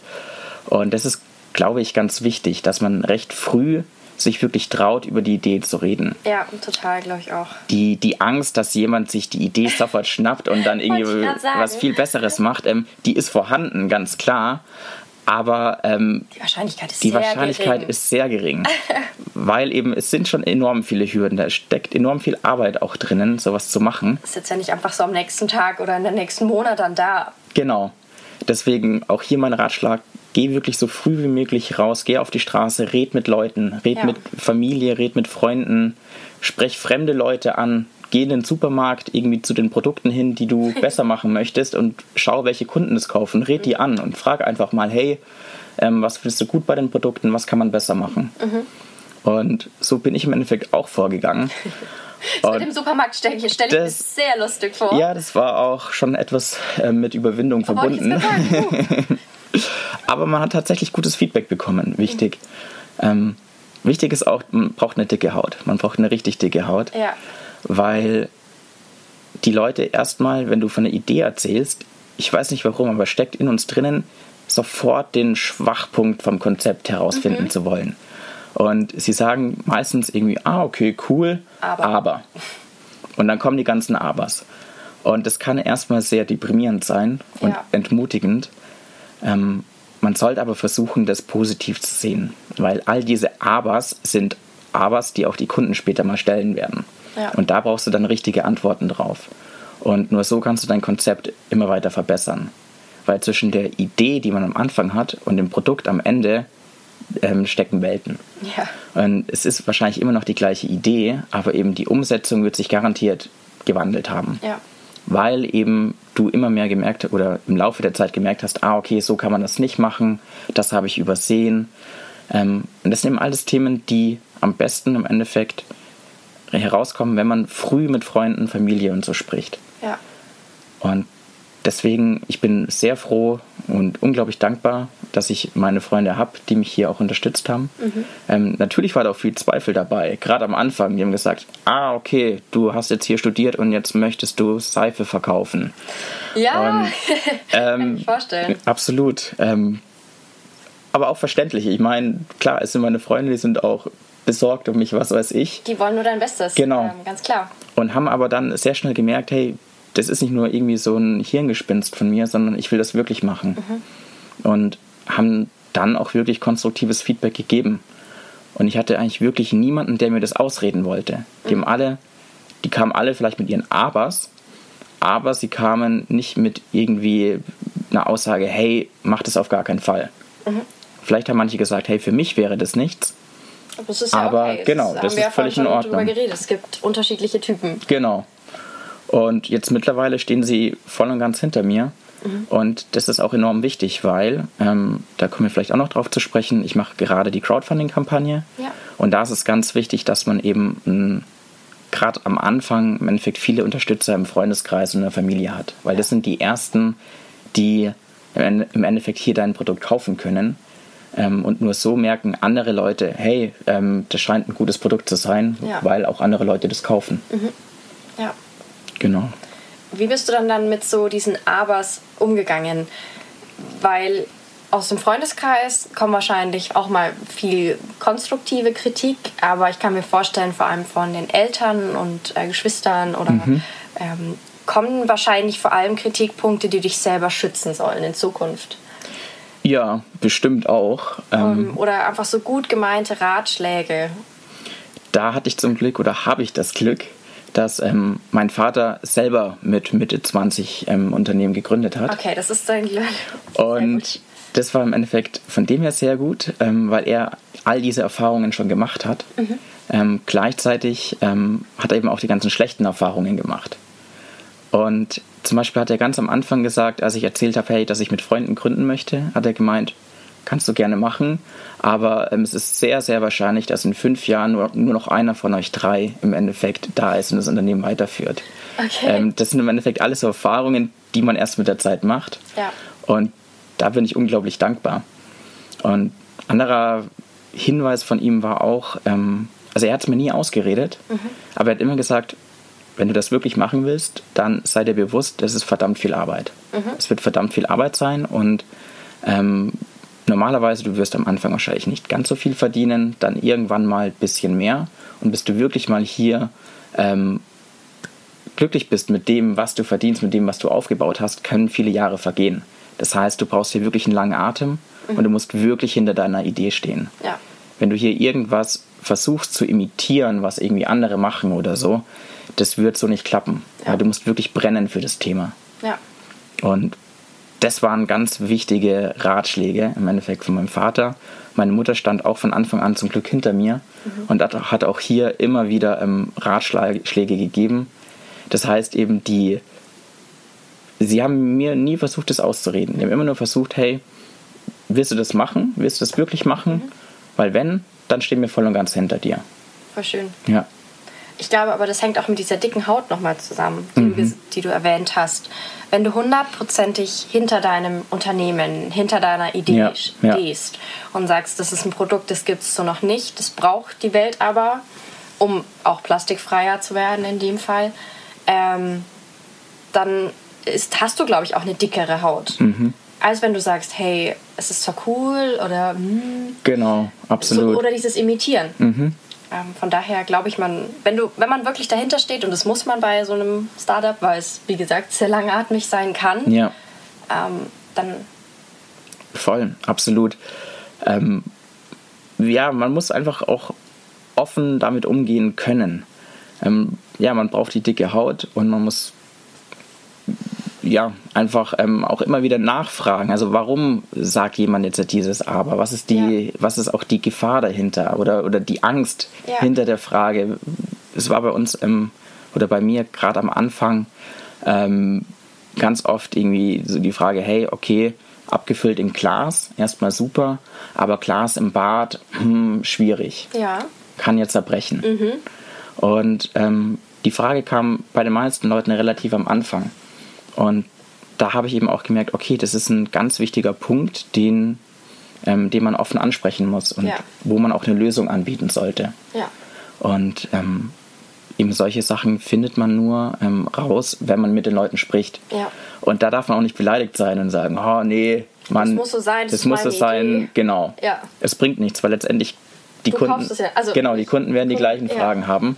[0.66, 1.20] Und das ist,
[1.52, 3.82] glaube ich, ganz wichtig, dass man recht früh
[4.16, 6.14] sich wirklich traut, über die Idee zu reden.
[6.24, 7.48] Ja, total, glaube ich auch.
[7.70, 11.94] Die, die Angst, dass jemand sich die Idee sofort schnappt und dann irgendwie was viel
[11.94, 14.60] Besseres macht, ähm, die ist vorhanden, ganz klar.
[15.26, 17.88] Aber ähm, Die Wahrscheinlichkeit ist die sehr Wahrscheinlichkeit gering.
[17.88, 18.64] ist sehr gering.
[19.34, 21.36] weil eben es sind schon enorm viele Hürden.
[21.36, 24.18] Da steckt enorm viel Arbeit auch drinnen, sowas zu machen.
[24.22, 26.94] ist jetzt ja nicht einfach so am nächsten Tag oder in den nächsten Monat dann
[26.94, 27.32] da.
[27.54, 27.92] Genau.
[28.46, 30.02] Deswegen auch hier mein Ratschlag,
[30.34, 33.98] geh wirklich so früh wie möglich raus, geh auf die Straße, red mit Leuten, red
[33.98, 34.04] Ja.
[34.04, 35.96] mit Familie, red mit Freunden,
[36.42, 40.74] sprech fremde Leute an, geh in den Supermarkt irgendwie zu den Produkten hin, die du
[40.80, 44.72] besser machen möchtest und schau, welche Kunden es kaufen, red die an und frag einfach
[44.72, 45.18] mal, hey,
[45.78, 48.30] ähm, was findest du gut bei den Produkten, was kann man besser machen?
[49.24, 51.50] Und so bin ich im Endeffekt auch vorgegangen.
[52.40, 54.98] Das Und- mit dem Supermarkt stelle ich, stell ich mir Das- sehr lustig vor.
[54.98, 58.14] ja, das war auch schon etwas äh, mit Überwindung verbunden.
[60.06, 61.94] Aber man hat tatsächlich gutes Feedback bekommen.
[61.96, 62.38] Wichtig.
[63.00, 63.36] Ähm,
[63.82, 65.56] wichtig ist auch, man braucht eine dicke Haut.
[65.64, 67.14] Man braucht eine richtig dicke Haut, ja,
[67.64, 68.28] weil
[69.44, 71.84] die Leute erstmal, wenn du von einer Idee erzählst,
[72.16, 74.04] ich weiß nicht warum, aber steckt in uns drinnen,
[74.46, 77.96] sofort den Schwachpunkt vom Konzept herausfinden zu wollen.
[78.54, 82.22] Und sie sagen meistens irgendwie, ah, okay, cool, Aber.
[83.16, 84.44] Und dann kommen die ganzen Abers.
[85.02, 87.64] Und das kann erstmal sehr deprimierend sein und Ja.
[87.72, 88.50] entmutigend.
[89.22, 89.64] Ähm,
[90.04, 94.36] man sollte aber versuchen, das positiv zu sehen, weil all diese Abers sind
[94.72, 96.84] Abers, die auch die Kunden später mal stellen werden.
[97.16, 97.30] Ja.
[97.30, 99.28] Und da brauchst du dann richtige Antworten drauf.
[99.80, 102.50] Und nur so kannst du dein Konzept immer weiter verbessern.
[103.06, 106.46] Weil zwischen der Idee, die man am Anfang hat, und dem Produkt am Ende
[107.22, 108.18] ähm, stecken Welten.
[108.56, 112.56] ja, Und es ist wahrscheinlich immer noch die gleiche Idee, aber eben die Umsetzung wird
[112.56, 113.30] sich garantiert
[113.64, 114.38] gewandelt haben.
[114.42, 114.60] ja,
[115.06, 119.00] Weil eben du immer mehr gemerkt oder im Laufe der Zeit gemerkt hast, ah, okay,
[119.00, 120.20] so kann man das nicht machen,
[120.54, 121.68] das habe ich übersehen.
[122.30, 125.64] Ähm, und das sind eben alles Themen, die am besten im Endeffekt
[126.50, 129.58] herauskommen, wenn man früh mit Freunden, Familie und so spricht.
[129.82, 129.98] ja.
[130.80, 131.06] Und
[131.64, 136.70] deswegen, ich bin sehr froh und unglaublich dankbar, dass ich meine Freunde habe, die mich
[136.72, 137.70] hier auch unterstützt haben.
[138.28, 140.96] Ähm, natürlich war da auch viel Zweifel dabei, gerade am Anfang.
[140.96, 145.04] Die haben gesagt, ah, okay, du hast jetzt hier studiert und jetzt möchtest du Seife
[145.04, 145.72] verkaufen.
[146.34, 146.92] Ja, Und,
[147.50, 148.56] kann ähm, ich vorstellen.
[148.64, 149.34] Absolut.
[149.38, 149.80] Ähm,
[150.92, 151.66] aber auch verständlich.
[151.66, 153.88] Ich meine, klar, es sind meine Freunde, die sind auch
[154.26, 155.62] besorgt um mich, was weiß ich.
[155.64, 156.54] Die wollen nur dein Bestes.
[156.54, 156.84] Genau.
[156.84, 157.50] Ähm, ganz klar.
[157.74, 159.56] Und haben aber dann sehr schnell gemerkt, hey,
[159.94, 163.22] das ist nicht nur irgendwie so ein Hirngespinst von mir, sondern ich will das wirklich
[163.22, 163.56] machen.
[164.42, 167.80] Und haben dann auch wirklich konstruktives Feedback gegeben.
[168.54, 171.24] Und ich hatte eigentlich wirklich niemanden, der mir das ausreden wollte.
[171.48, 171.98] Die haben alle,
[172.64, 174.30] die kamen alle vielleicht mit ihren Abers,
[175.00, 177.40] aber sie kamen nicht mit irgendwie
[177.90, 180.10] einer Aussage, hey, mach das auf gar keinen Fall.
[181.02, 183.14] Vielleicht haben manche gesagt, hey, für mich wäre das nichts.
[183.76, 184.62] Aber, das ist ja Aber okay.
[184.64, 186.06] genau, das das ist ja völlig in Ordnung.
[186.06, 186.32] geredet.
[186.32, 187.80] Es gibt unterschiedliche Typen.
[187.88, 188.24] Genau.
[189.14, 191.92] Und jetzt mittlerweile stehen sie voll und ganz hinter mir.
[192.48, 196.10] Und das ist auch enorm wichtig, weil, ähm, da kommen wir vielleicht auch noch drauf
[196.10, 198.44] zu sprechen, ich mache gerade die Crowdfunding-Kampagne.
[198.56, 198.72] Ja.
[198.96, 201.22] Und da ist es ganz wichtig, dass man eben
[201.90, 205.74] gerade am Anfang im Endeffekt viele Unterstützer im Freundeskreis und in der Familie hat.
[205.84, 206.96] Weil das sind die Ersten,
[207.56, 207.92] die
[208.34, 210.56] im Ende- im Endeffekt hier dein Produkt kaufen können.
[211.16, 215.14] Ähm, und nur so merken andere Leute, hey, ähm, das scheint ein gutes Produkt zu
[215.16, 215.78] sein, Ja.
[215.82, 217.20] weil auch andere Leute das kaufen.
[218.18, 218.34] Ja.
[218.98, 219.28] Genau.
[219.92, 222.86] Wie bist du dann dann mit so diesen Abers umgegangen?
[223.80, 224.26] Weil
[224.70, 230.52] aus dem Freundeskreis kommt wahrscheinlich auch mal viel konstruktive Kritik, aber ich kann mir vorstellen,
[230.52, 233.30] vor allem von den Eltern und äh, Geschwistern oder
[234.00, 238.76] ähm, kommen wahrscheinlich vor allem Kritikpunkte, die dich selber schützen sollen in Zukunft.
[239.62, 241.18] Ja, bestimmt auch.
[241.30, 244.10] Ähm, Ähm, oder einfach so gut gemeinte Ratschläge.
[245.12, 247.04] da hatte ich zum Glück oder habe ich das Glück,
[247.54, 252.12] dass ähm, mein Vater selber mit Mitte 20 ähm, Unternehmen gegründet hat.
[252.12, 253.04] Okay, das ist dein Glück.
[253.54, 254.20] Und
[254.52, 258.52] das war im Endeffekt von dem her sehr gut, ähm, weil er all diese Erfahrungen
[258.52, 259.24] schon gemacht hat.
[259.90, 263.76] Ähm, gleichzeitig ähm, hat er eben auch die ganzen schlechten Erfahrungen gemacht.
[264.70, 268.00] Und zum Beispiel hat er ganz am Anfang gesagt, als ich erzählt habe, hey, dass
[268.00, 269.94] ich mit Freunden gründen möchte, hat er gemeint,
[270.44, 271.38] kannst du gerne machen,
[271.78, 275.34] aber ähm, es ist sehr, sehr wahrscheinlich, dass in fünf Jahren nur, nur, noch einer
[275.34, 278.42] von euch drei im Endeffekt da ist und das Unternehmen weiterführt.
[278.78, 279.06] Okay.
[279.06, 282.38] Ähm, das sind im Endeffekt alles so Erfahrungen, die man erst mit der Zeit macht.
[282.56, 282.72] Ja.
[283.06, 283.32] Und
[283.78, 285.02] da bin ich unglaublich dankbar.
[285.82, 286.12] Und
[286.48, 287.04] anderer
[287.52, 291.18] Hinweis von ihm war auch, ähm, also er hat es mir nie ausgeredet, mhm.
[291.54, 292.36] aber er hat immer gesagt,
[292.96, 296.52] wenn du das wirklich machen willst, dann sei dir bewusst, das ist verdammt viel Arbeit.
[296.72, 296.92] Mhm.
[296.96, 298.64] Es wird verdammt viel Arbeit sein und
[299.26, 299.72] ähm,
[300.26, 304.12] normalerweise, du wirst am Anfang wahrscheinlich nicht ganz so viel verdienen, dann irgendwann mal ein
[304.12, 304.88] bisschen mehr
[305.20, 306.50] und bis du wirklich mal hier
[306.96, 307.40] ähm,
[308.56, 311.90] glücklich bist mit dem, was du verdienst, mit dem, was du aufgebaut hast, können viele
[311.90, 312.62] Jahre vergehen.
[312.98, 315.16] Das heißt, du brauchst hier wirklich einen langen Atem mhm.
[315.16, 317.10] und du musst wirklich hinter deiner Idee stehen.
[317.22, 317.38] Ja.
[317.78, 322.02] Wenn du hier irgendwas versuchst zu imitieren, was irgendwie andere machen oder so,
[322.56, 323.62] das wird so nicht klappen.
[323.84, 323.96] Ja.
[323.96, 325.52] du musst wirklich brennen für das Thema.
[325.82, 325.98] Ja.
[326.62, 326.96] Und
[327.64, 331.16] das waren ganz wichtige Ratschläge im Endeffekt von meinem Vater.
[331.54, 334.24] Meine Mutter stand auch von Anfang an zum Glück hinter mir mhm.
[334.28, 337.86] und hat auch hier immer wieder ähm, Ratschläge gegeben.
[338.50, 339.60] Das heißt eben, die,
[341.00, 342.98] sie haben mir nie versucht, das auszureden.
[342.98, 344.00] Die haben immer nur versucht, hey,
[344.88, 345.72] willst du das machen?
[345.76, 346.74] Willst du das wirklich machen?
[346.74, 346.92] Mhm.
[347.38, 349.38] Weil wenn, dann stehen wir voll und ganz hinter dir.
[349.94, 350.26] Voll schön.
[350.46, 350.66] Ja.
[351.38, 354.16] Ich glaube aber, das hängt auch mit dieser dicken Haut nochmal zusammen, die, mhm.
[354.16, 355.50] du, die, du, erwähnt hast.
[355.90, 360.80] Wenn du hundertprozentig hinter deinem Unternehmen, hinter deiner Idee ja, stehst ja.
[361.12, 364.12] und sagst, das ist ein Produkt, das gibt es so noch nicht, das braucht die
[364.12, 364.80] Welt aber,
[365.38, 367.92] um auch plastikfreier zu werden in dem Fall,
[368.46, 369.04] ähm,
[369.92, 370.30] dann
[370.64, 372.60] ist, hast du, glaube ich, auch eine dickere Haut.
[372.60, 372.94] Mhm.
[373.20, 375.94] Als wenn du sagst, hey, es ist zwar cool oder...
[375.94, 377.72] Mh, hm, genau, absolut.
[377.72, 378.70] So, oder dieses Imitieren.
[378.78, 379.14] Mhm.
[379.54, 382.64] Ähm, von daher glaube ich, man, wenn du, wenn man wirklich dahinter steht, und das
[382.64, 386.72] muss man bei so einem Startup, weil es, wie gesagt, sehr langatmig sein kann, ja.
[387.30, 388.14] ähm, dann.
[389.32, 390.36] Voll, absolut.
[391.06, 391.44] Ähm,
[392.38, 393.70] ja, man muss einfach auch
[394.34, 396.04] offen damit umgehen können.
[396.62, 399.12] Ähm, ja, man braucht die dicke Haut und man muss
[400.84, 403.30] ja, einfach ähm, auch immer wieder nachfragen.
[403.30, 405.78] Also warum sagt jemand jetzt dieses Aber?
[405.78, 406.52] Was ist die, ja.
[406.58, 409.60] was ist auch die Gefahr dahinter oder, oder die Angst ja.
[409.60, 410.58] hinter der Frage?
[411.16, 412.10] Es war bei uns ähm,
[412.54, 414.06] oder bei mir gerade am Anfang
[414.64, 415.24] ähm,
[415.76, 418.14] ganz oft irgendwie so die Frage, hey, okay,
[418.48, 420.58] abgefüllt in Glas, erstmal super,
[420.94, 423.48] aber Glas im Bad, hm, schwierig.
[423.58, 423.84] Ja.
[424.18, 425.02] Kann jetzt zerbrechen.
[425.04, 425.32] Mhm.
[425.96, 429.90] Und ähm, die Frage kam bei den meisten Leuten relativ am Anfang.
[430.56, 430.84] Und
[431.38, 434.78] da habe ich eben auch gemerkt, okay, das ist ein ganz wichtiger Punkt, den,
[435.46, 437.16] ähm, den man offen ansprechen muss und ja.
[437.42, 439.12] wo man auch eine Lösung anbieten sollte.
[439.32, 439.50] Ja.
[440.00, 440.90] Und ähm,
[441.58, 445.40] eben solche Sachen findet man nur ähm, raus, wenn man mit den Leuten spricht.
[445.50, 445.70] Ja.
[446.00, 449.10] Und da darf man auch nicht beleidigt sein und sagen, oh nee, man, das muss
[449.10, 450.94] so sein, das, das muss so sein, genau.
[451.02, 451.22] Ja.
[451.40, 452.54] Es bringt nichts, weil letztendlich
[453.06, 453.66] die du Kunden, ja.
[453.74, 455.76] also, genau, die Kunden werden die gleichen Fragen haben.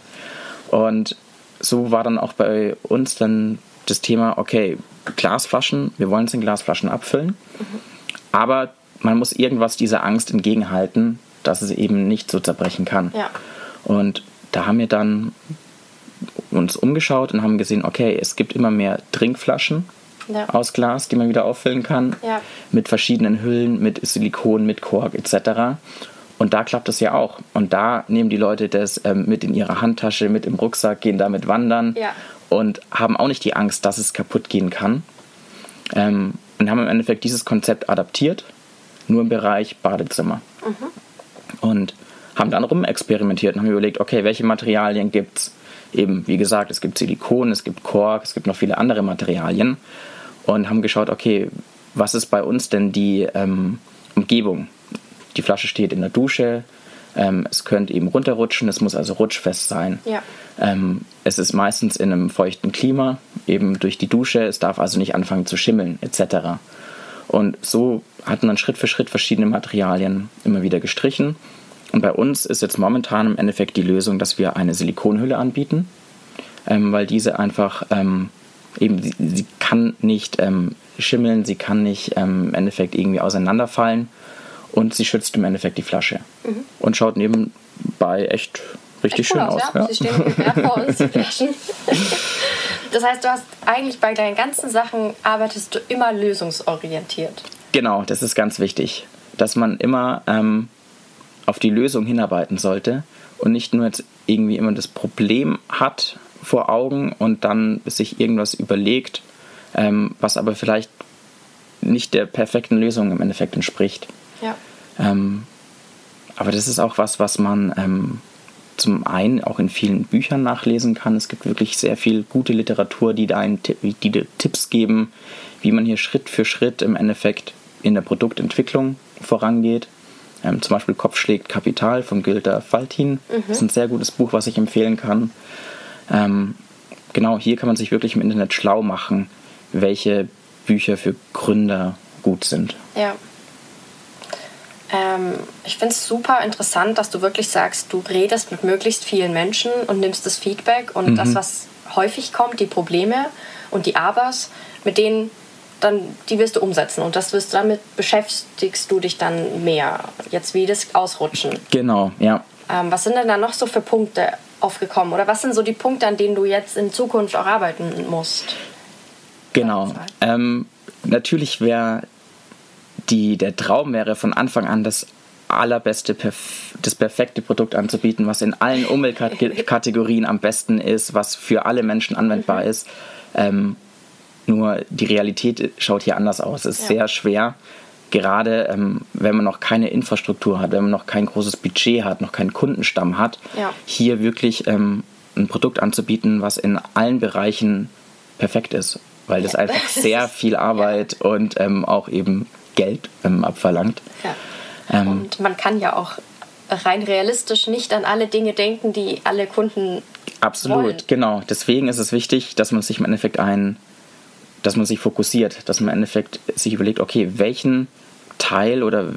[0.69, 1.17] Und
[1.61, 4.77] so war dann auch bei uns dann das Thema, okay,
[5.17, 7.81] Glasflaschen, wir wollen es in Glasflaschen abfüllen, mhm.
[8.33, 8.71] aber
[9.01, 13.13] man muss irgendwas dieser Angst entgegenhalten, dass es eben nicht so zerbrechen kann.
[13.17, 13.31] Ja.
[13.85, 14.23] Und
[14.53, 15.33] da haben wir dann
[16.51, 19.85] uns umgeschaut und haben gesehen, okay, es gibt immer mehr Trinkflaschen
[20.29, 20.49] ja.
[20.49, 22.41] aus Glas, die man wieder auffüllen kann, ja.
[22.73, 25.79] mit verschiedenen Hüllen, mit Silikon, mit Kork etc.
[26.39, 27.39] Und da klappt es ja auch.
[27.55, 31.19] Und da nehmen die Leute das ähm, mit in ihre Handtasche, mit im Rucksack, gehen
[31.19, 32.11] damit wandern ja
[32.49, 35.03] und haben auch nicht die Angst, dass es kaputt gehen kann.
[35.95, 38.45] Ähm, und haben im Endeffekt dieses Konzept adaptiert,
[39.09, 40.41] nur im Bereich Badezimmer.
[40.65, 41.69] Mhm.
[41.69, 41.95] Und
[42.35, 45.53] haben dann rumexperimentiert und haben überlegt, okay, welche Materialien gibt es?
[45.93, 49.77] Eben, wie gesagt, es gibt Silikon, es gibt Kork, es gibt noch viele andere Materialien.
[50.45, 51.49] Und haben geschaut, okay,
[51.95, 53.79] was ist bei uns denn die ähm,
[54.15, 54.69] Umgebung?
[55.37, 56.65] Die Flasche steht in der Dusche,
[57.17, 59.99] ähm, es könnte eben runterrutschen, es muss also rutschfest sein.
[60.05, 60.23] Ja.
[60.61, 64.99] Ähm, es ist meistens in einem feuchten Klima, eben durch die Dusche, es darf also
[64.99, 66.59] nicht anfangen zu schimmeln etc.
[67.29, 71.37] Und so hat man Schritt für Schritt verschiedene Materialien immer wieder gestrichen.
[71.93, 75.89] Und bei uns ist jetzt momentan im Endeffekt die Lösung, dass wir eine Silikonhülle anbieten,
[76.67, 78.31] ähm, weil diese einfach ähm,
[78.79, 84.09] eben, sie, sie, kann nicht ähm, schimmeln, sie kann nicht ähm, im Endeffekt irgendwie auseinanderfallen
[84.77, 86.65] und sie schützt im Endeffekt die Flasche mhm.
[86.79, 88.61] und schaut nebenbei echt
[89.03, 89.63] richtig echt schön aus.
[89.63, 89.75] aus.
[89.75, 89.87] Ja.
[89.89, 91.49] Sie stehen vor uns, die Flaschen.
[92.93, 97.43] Das heißt, du hast eigentlich bei deinen ganzen Sachen arbeitest du immer lösungsorientiert.
[97.73, 99.07] Genau, das ist ganz wichtig,
[99.37, 100.69] dass man immer ähm,
[101.47, 103.03] auf die Lösung hinarbeiten sollte
[103.39, 108.55] und nicht nur jetzt irgendwie immer das Problem hat vor Augen und dann sich irgendwas
[108.55, 109.21] überlegt,
[109.75, 110.91] ähm, was aber vielleicht
[111.83, 114.07] nicht der perfekten Lösung im Endeffekt entspricht.
[114.41, 114.57] Ja.
[114.99, 115.45] Ähm,
[116.37, 118.19] aber das ist auch was, was man ähm,
[118.77, 121.17] zum einen auch in vielen Büchern nachlesen kann.
[121.17, 125.13] Es gibt wirklich sehr viel gute Literatur, die da einen, die dir Tipps geben,
[125.63, 129.89] wie man hier Schritt für Schritt im Endeffekt in der Produktentwicklung vorangeht.
[130.45, 133.13] Ähm, zum Beispiel Kopf schlägt Kapital von Gülter Faltin.
[133.13, 133.45] Mhm.
[133.49, 135.31] Das ist ein sehr gutes Buch, was ich empfehlen kann.
[136.11, 136.55] Ähm,
[137.13, 139.29] genau, hier kann man sich wirklich im Internet schlau machen,
[139.73, 140.29] welche
[140.67, 142.77] Bücher für Gründer gut sind.
[142.95, 143.15] Ja.
[144.93, 145.35] Ähm,
[145.65, 149.73] ich finde es super interessant, dass du wirklich sagst, du redest mit möglichst vielen Menschen
[149.87, 151.17] und nimmst das Feedback und mhm.
[151.17, 153.27] das, was häufig kommt, die Probleme
[153.71, 154.51] und die Abers,
[154.85, 155.31] mit denen
[155.81, 160.01] dann die wirst du umsetzen und das wirst damit beschäftigst du dich dann mehr.
[160.31, 161.59] Jetzt wie das Ausrutschen.
[161.71, 162.45] Genau, ja.
[162.71, 165.73] Ähm, was sind denn da noch so für Punkte aufgekommen oder was sind so die
[165.75, 168.57] Punkte, an denen du jetzt in Zukunft auch arbeiten musst?
[169.53, 169.93] Genau.
[170.21, 170.67] Ähm,
[171.05, 172.03] natürlich wäre
[173.11, 175.07] die, der Traum wäre von Anfang an das
[175.49, 181.67] allerbeste, perf das perfekte Produkt anzubieten, was in allen Umweltkategorien am besten ist, was für
[181.67, 182.71] alle Menschen anwendbar mhm.
[182.71, 182.89] ist.
[183.35, 183.77] Ähm,
[184.47, 186.65] nur die Realität schaut hier anders aus.
[186.65, 186.97] Es ist ja.
[186.97, 187.55] sehr schwer,
[188.11, 192.21] gerade ähm, wenn man noch keine Infrastruktur hat, wenn man noch kein großes Budget hat,
[192.21, 193.73] noch keinen Kundenstamm hat, ja.
[193.85, 195.03] hier wirklich ähm,
[195.37, 197.89] ein Produkt anzubieten, was in allen Bereichen
[198.39, 201.31] perfekt ist weil das einfach sehr viel Arbeit ja.
[201.31, 202.47] und ähm, auch eben
[202.77, 204.01] Geld ähm, abverlangt.
[204.23, 205.01] Ja.
[205.01, 206.13] Ähm, und man kann ja auch
[206.71, 210.03] rein realistisch nicht an alle Dinge denken, die alle Kunden
[210.41, 210.97] Absolut, wollen.
[211.07, 211.43] genau.
[211.49, 213.77] Deswegen ist es wichtig, dass man sich im Endeffekt ein,
[214.63, 217.89] dass man sich fokussiert, dass man im Endeffekt sich überlegt, okay, welchen
[218.39, 219.15] Teil oder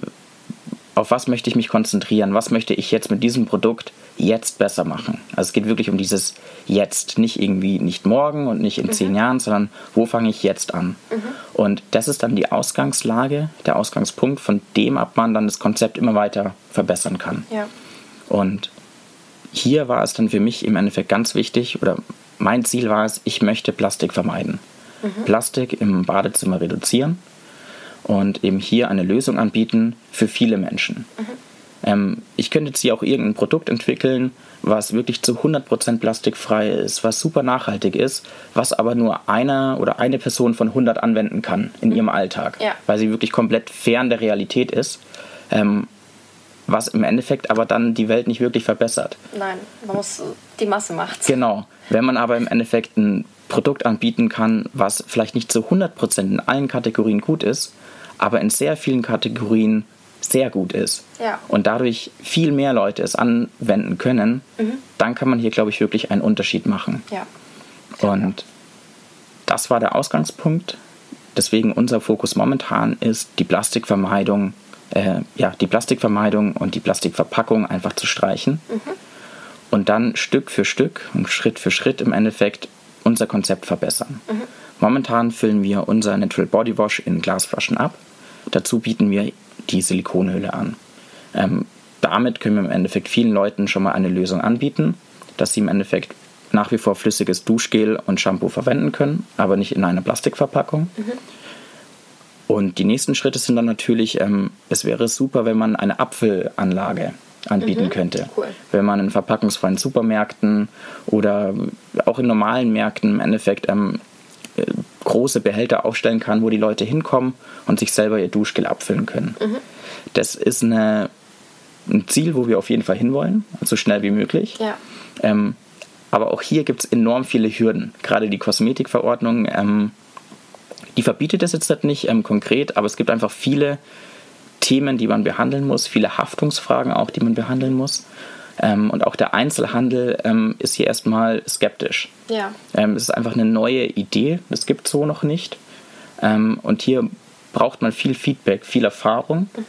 [0.96, 4.84] auf was möchte ich mich konzentrieren, was möchte ich jetzt mit diesem Produkt jetzt besser
[4.84, 5.20] machen.
[5.32, 6.36] Also es geht wirklich um dieses
[6.68, 8.92] Jetzt, nicht irgendwie nicht morgen und nicht in mhm.
[8.92, 10.96] zehn Jahren, sondern wo fange ich jetzt an.
[11.10, 11.22] Mhm.
[11.54, 15.98] Und das ist dann die Ausgangslage, der Ausgangspunkt, von dem ab man dann das Konzept
[15.98, 17.46] immer weiter verbessern kann.
[17.50, 17.68] Ja.
[18.28, 18.70] Und
[19.52, 21.98] hier war es dann für mich im Endeffekt ganz wichtig, oder
[22.38, 24.60] mein Ziel war es, ich möchte Plastik vermeiden.
[25.02, 25.26] Mhm.
[25.26, 27.18] Plastik im Badezimmer reduzieren
[28.04, 31.06] und eben hier eine Lösung anbieten für viele Menschen.
[31.18, 31.49] Mhm.
[31.84, 37.04] Ähm, ich könnte jetzt hier auch irgendein Produkt entwickeln, was wirklich zu 100% plastikfrei ist,
[37.04, 41.72] was super nachhaltig ist, was aber nur einer oder eine Person von 100 anwenden kann
[41.82, 41.96] in mhm.
[41.96, 42.74] ihrem Alltag, ja.
[42.86, 45.00] weil sie wirklich komplett fern der Realität ist.
[45.52, 45.88] Ähm,
[46.72, 49.18] was im Endeffekt aber dann die Welt nicht wirklich verbessert.
[49.36, 49.58] Nein,
[49.88, 50.22] man muss
[50.60, 51.18] die Masse machen.
[51.26, 51.66] Genau.
[51.90, 56.40] Wenn man aber im Endeffekt ein Produkt anbieten kann, was vielleicht nicht zu 100% in
[56.40, 57.74] allen Kategorien gut ist,
[58.20, 59.86] aber in sehr vielen Kategorien
[60.22, 61.40] sehr gut ist ja.
[61.48, 64.74] und dadurch viel mehr Leute es anwenden können, mhm.
[64.98, 67.04] dann kann man hier, glaube ich, wirklich einen Unterschied machen.
[67.12, 67.26] Ja.
[68.02, 68.44] Und
[69.46, 70.78] das war der Ausgangspunkt.
[71.36, 74.54] Deswegen unser Fokus momentan ist die Plastikvermeidung,
[74.92, 78.62] äh, ja, die Plastikvermeidung und die Plastikverpackung einfach zu streichen.
[78.70, 78.82] Mhm.
[79.72, 82.68] Und dann Stück für Stück und Schritt für Schritt im Endeffekt
[83.04, 84.22] unser Konzept verbessern.
[84.30, 84.42] Mhm.
[84.80, 87.96] Momentan füllen wir unser Natural Body Wash in Glasflaschen ab.
[88.52, 89.32] Dazu bieten wir
[89.70, 90.76] die Silikonhülle an.
[91.34, 91.66] Ähm,
[92.02, 94.96] damit können wir im Endeffekt vielen Leuten schon mal eine Lösung anbieten,
[95.38, 96.16] dass sie im Endeffekt
[96.52, 100.90] nach wie vor flüssiges Duschgel und Shampoo verwenden können, aber nicht in einer Plastikverpackung.
[100.98, 101.12] Mhm.
[102.48, 107.14] Und die nächsten Schritte sind dann natürlich, ähm, es wäre super, wenn man eine Apfelanlage
[107.48, 108.30] anbieten mhm, könnte.
[108.36, 108.48] Cool.
[108.72, 110.68] Wenn man in verpackungsfreien Supermärkten
[111.06, 111.54] oder
[112.06, 114.00] auch in normalen Märkten im Endeffekt ähm,
[114.58, 114.64] äh,
[115.10, 117.34] große Behälter aufstellen kann, wo die Leute hinkommen
[117.66, 119.36] und sich selber ihr Duschgel abfüllen können.
[119.40, 119.58] Mhm.
[120.14, 121.10] Das ist eine,
[121.90, 124.58] ein Ziel, wo wir auf jeden Fall hinwollen, so schnell wie möglich.
[124.60, 124.78] Ja.
[125.24, 125.56] Ähm,
[126.12, 127.94] aber auch hier gibt es enorm viele Hürden.
[128.04, 129.92] Gerade die Kosmetikverordnung, ähm,
[130.96, 133.80] die verbietet das jetzt nicht ähm, konkret, aber es gibt einfach viele
[134.60, 138.06] Themen, die man behandeln muss, viele Haftungsfragen auch, die man behandeln muss.
[138.62, 142.10] Ähm, und auch der Einzelhandel ähm, ist hier erstmal skeptisch.
[142.30, 142.52] Ja.
[142.74, 145.58] Ähm, es ist einfach eine neue Idee, das gibt es so noch nicht.
[146.22, 147.08] Ähm, und hier
[147.54, 149.50] braucht man viel Feedback, viel Erfahrung.
[149.56, 149.66] Mhm.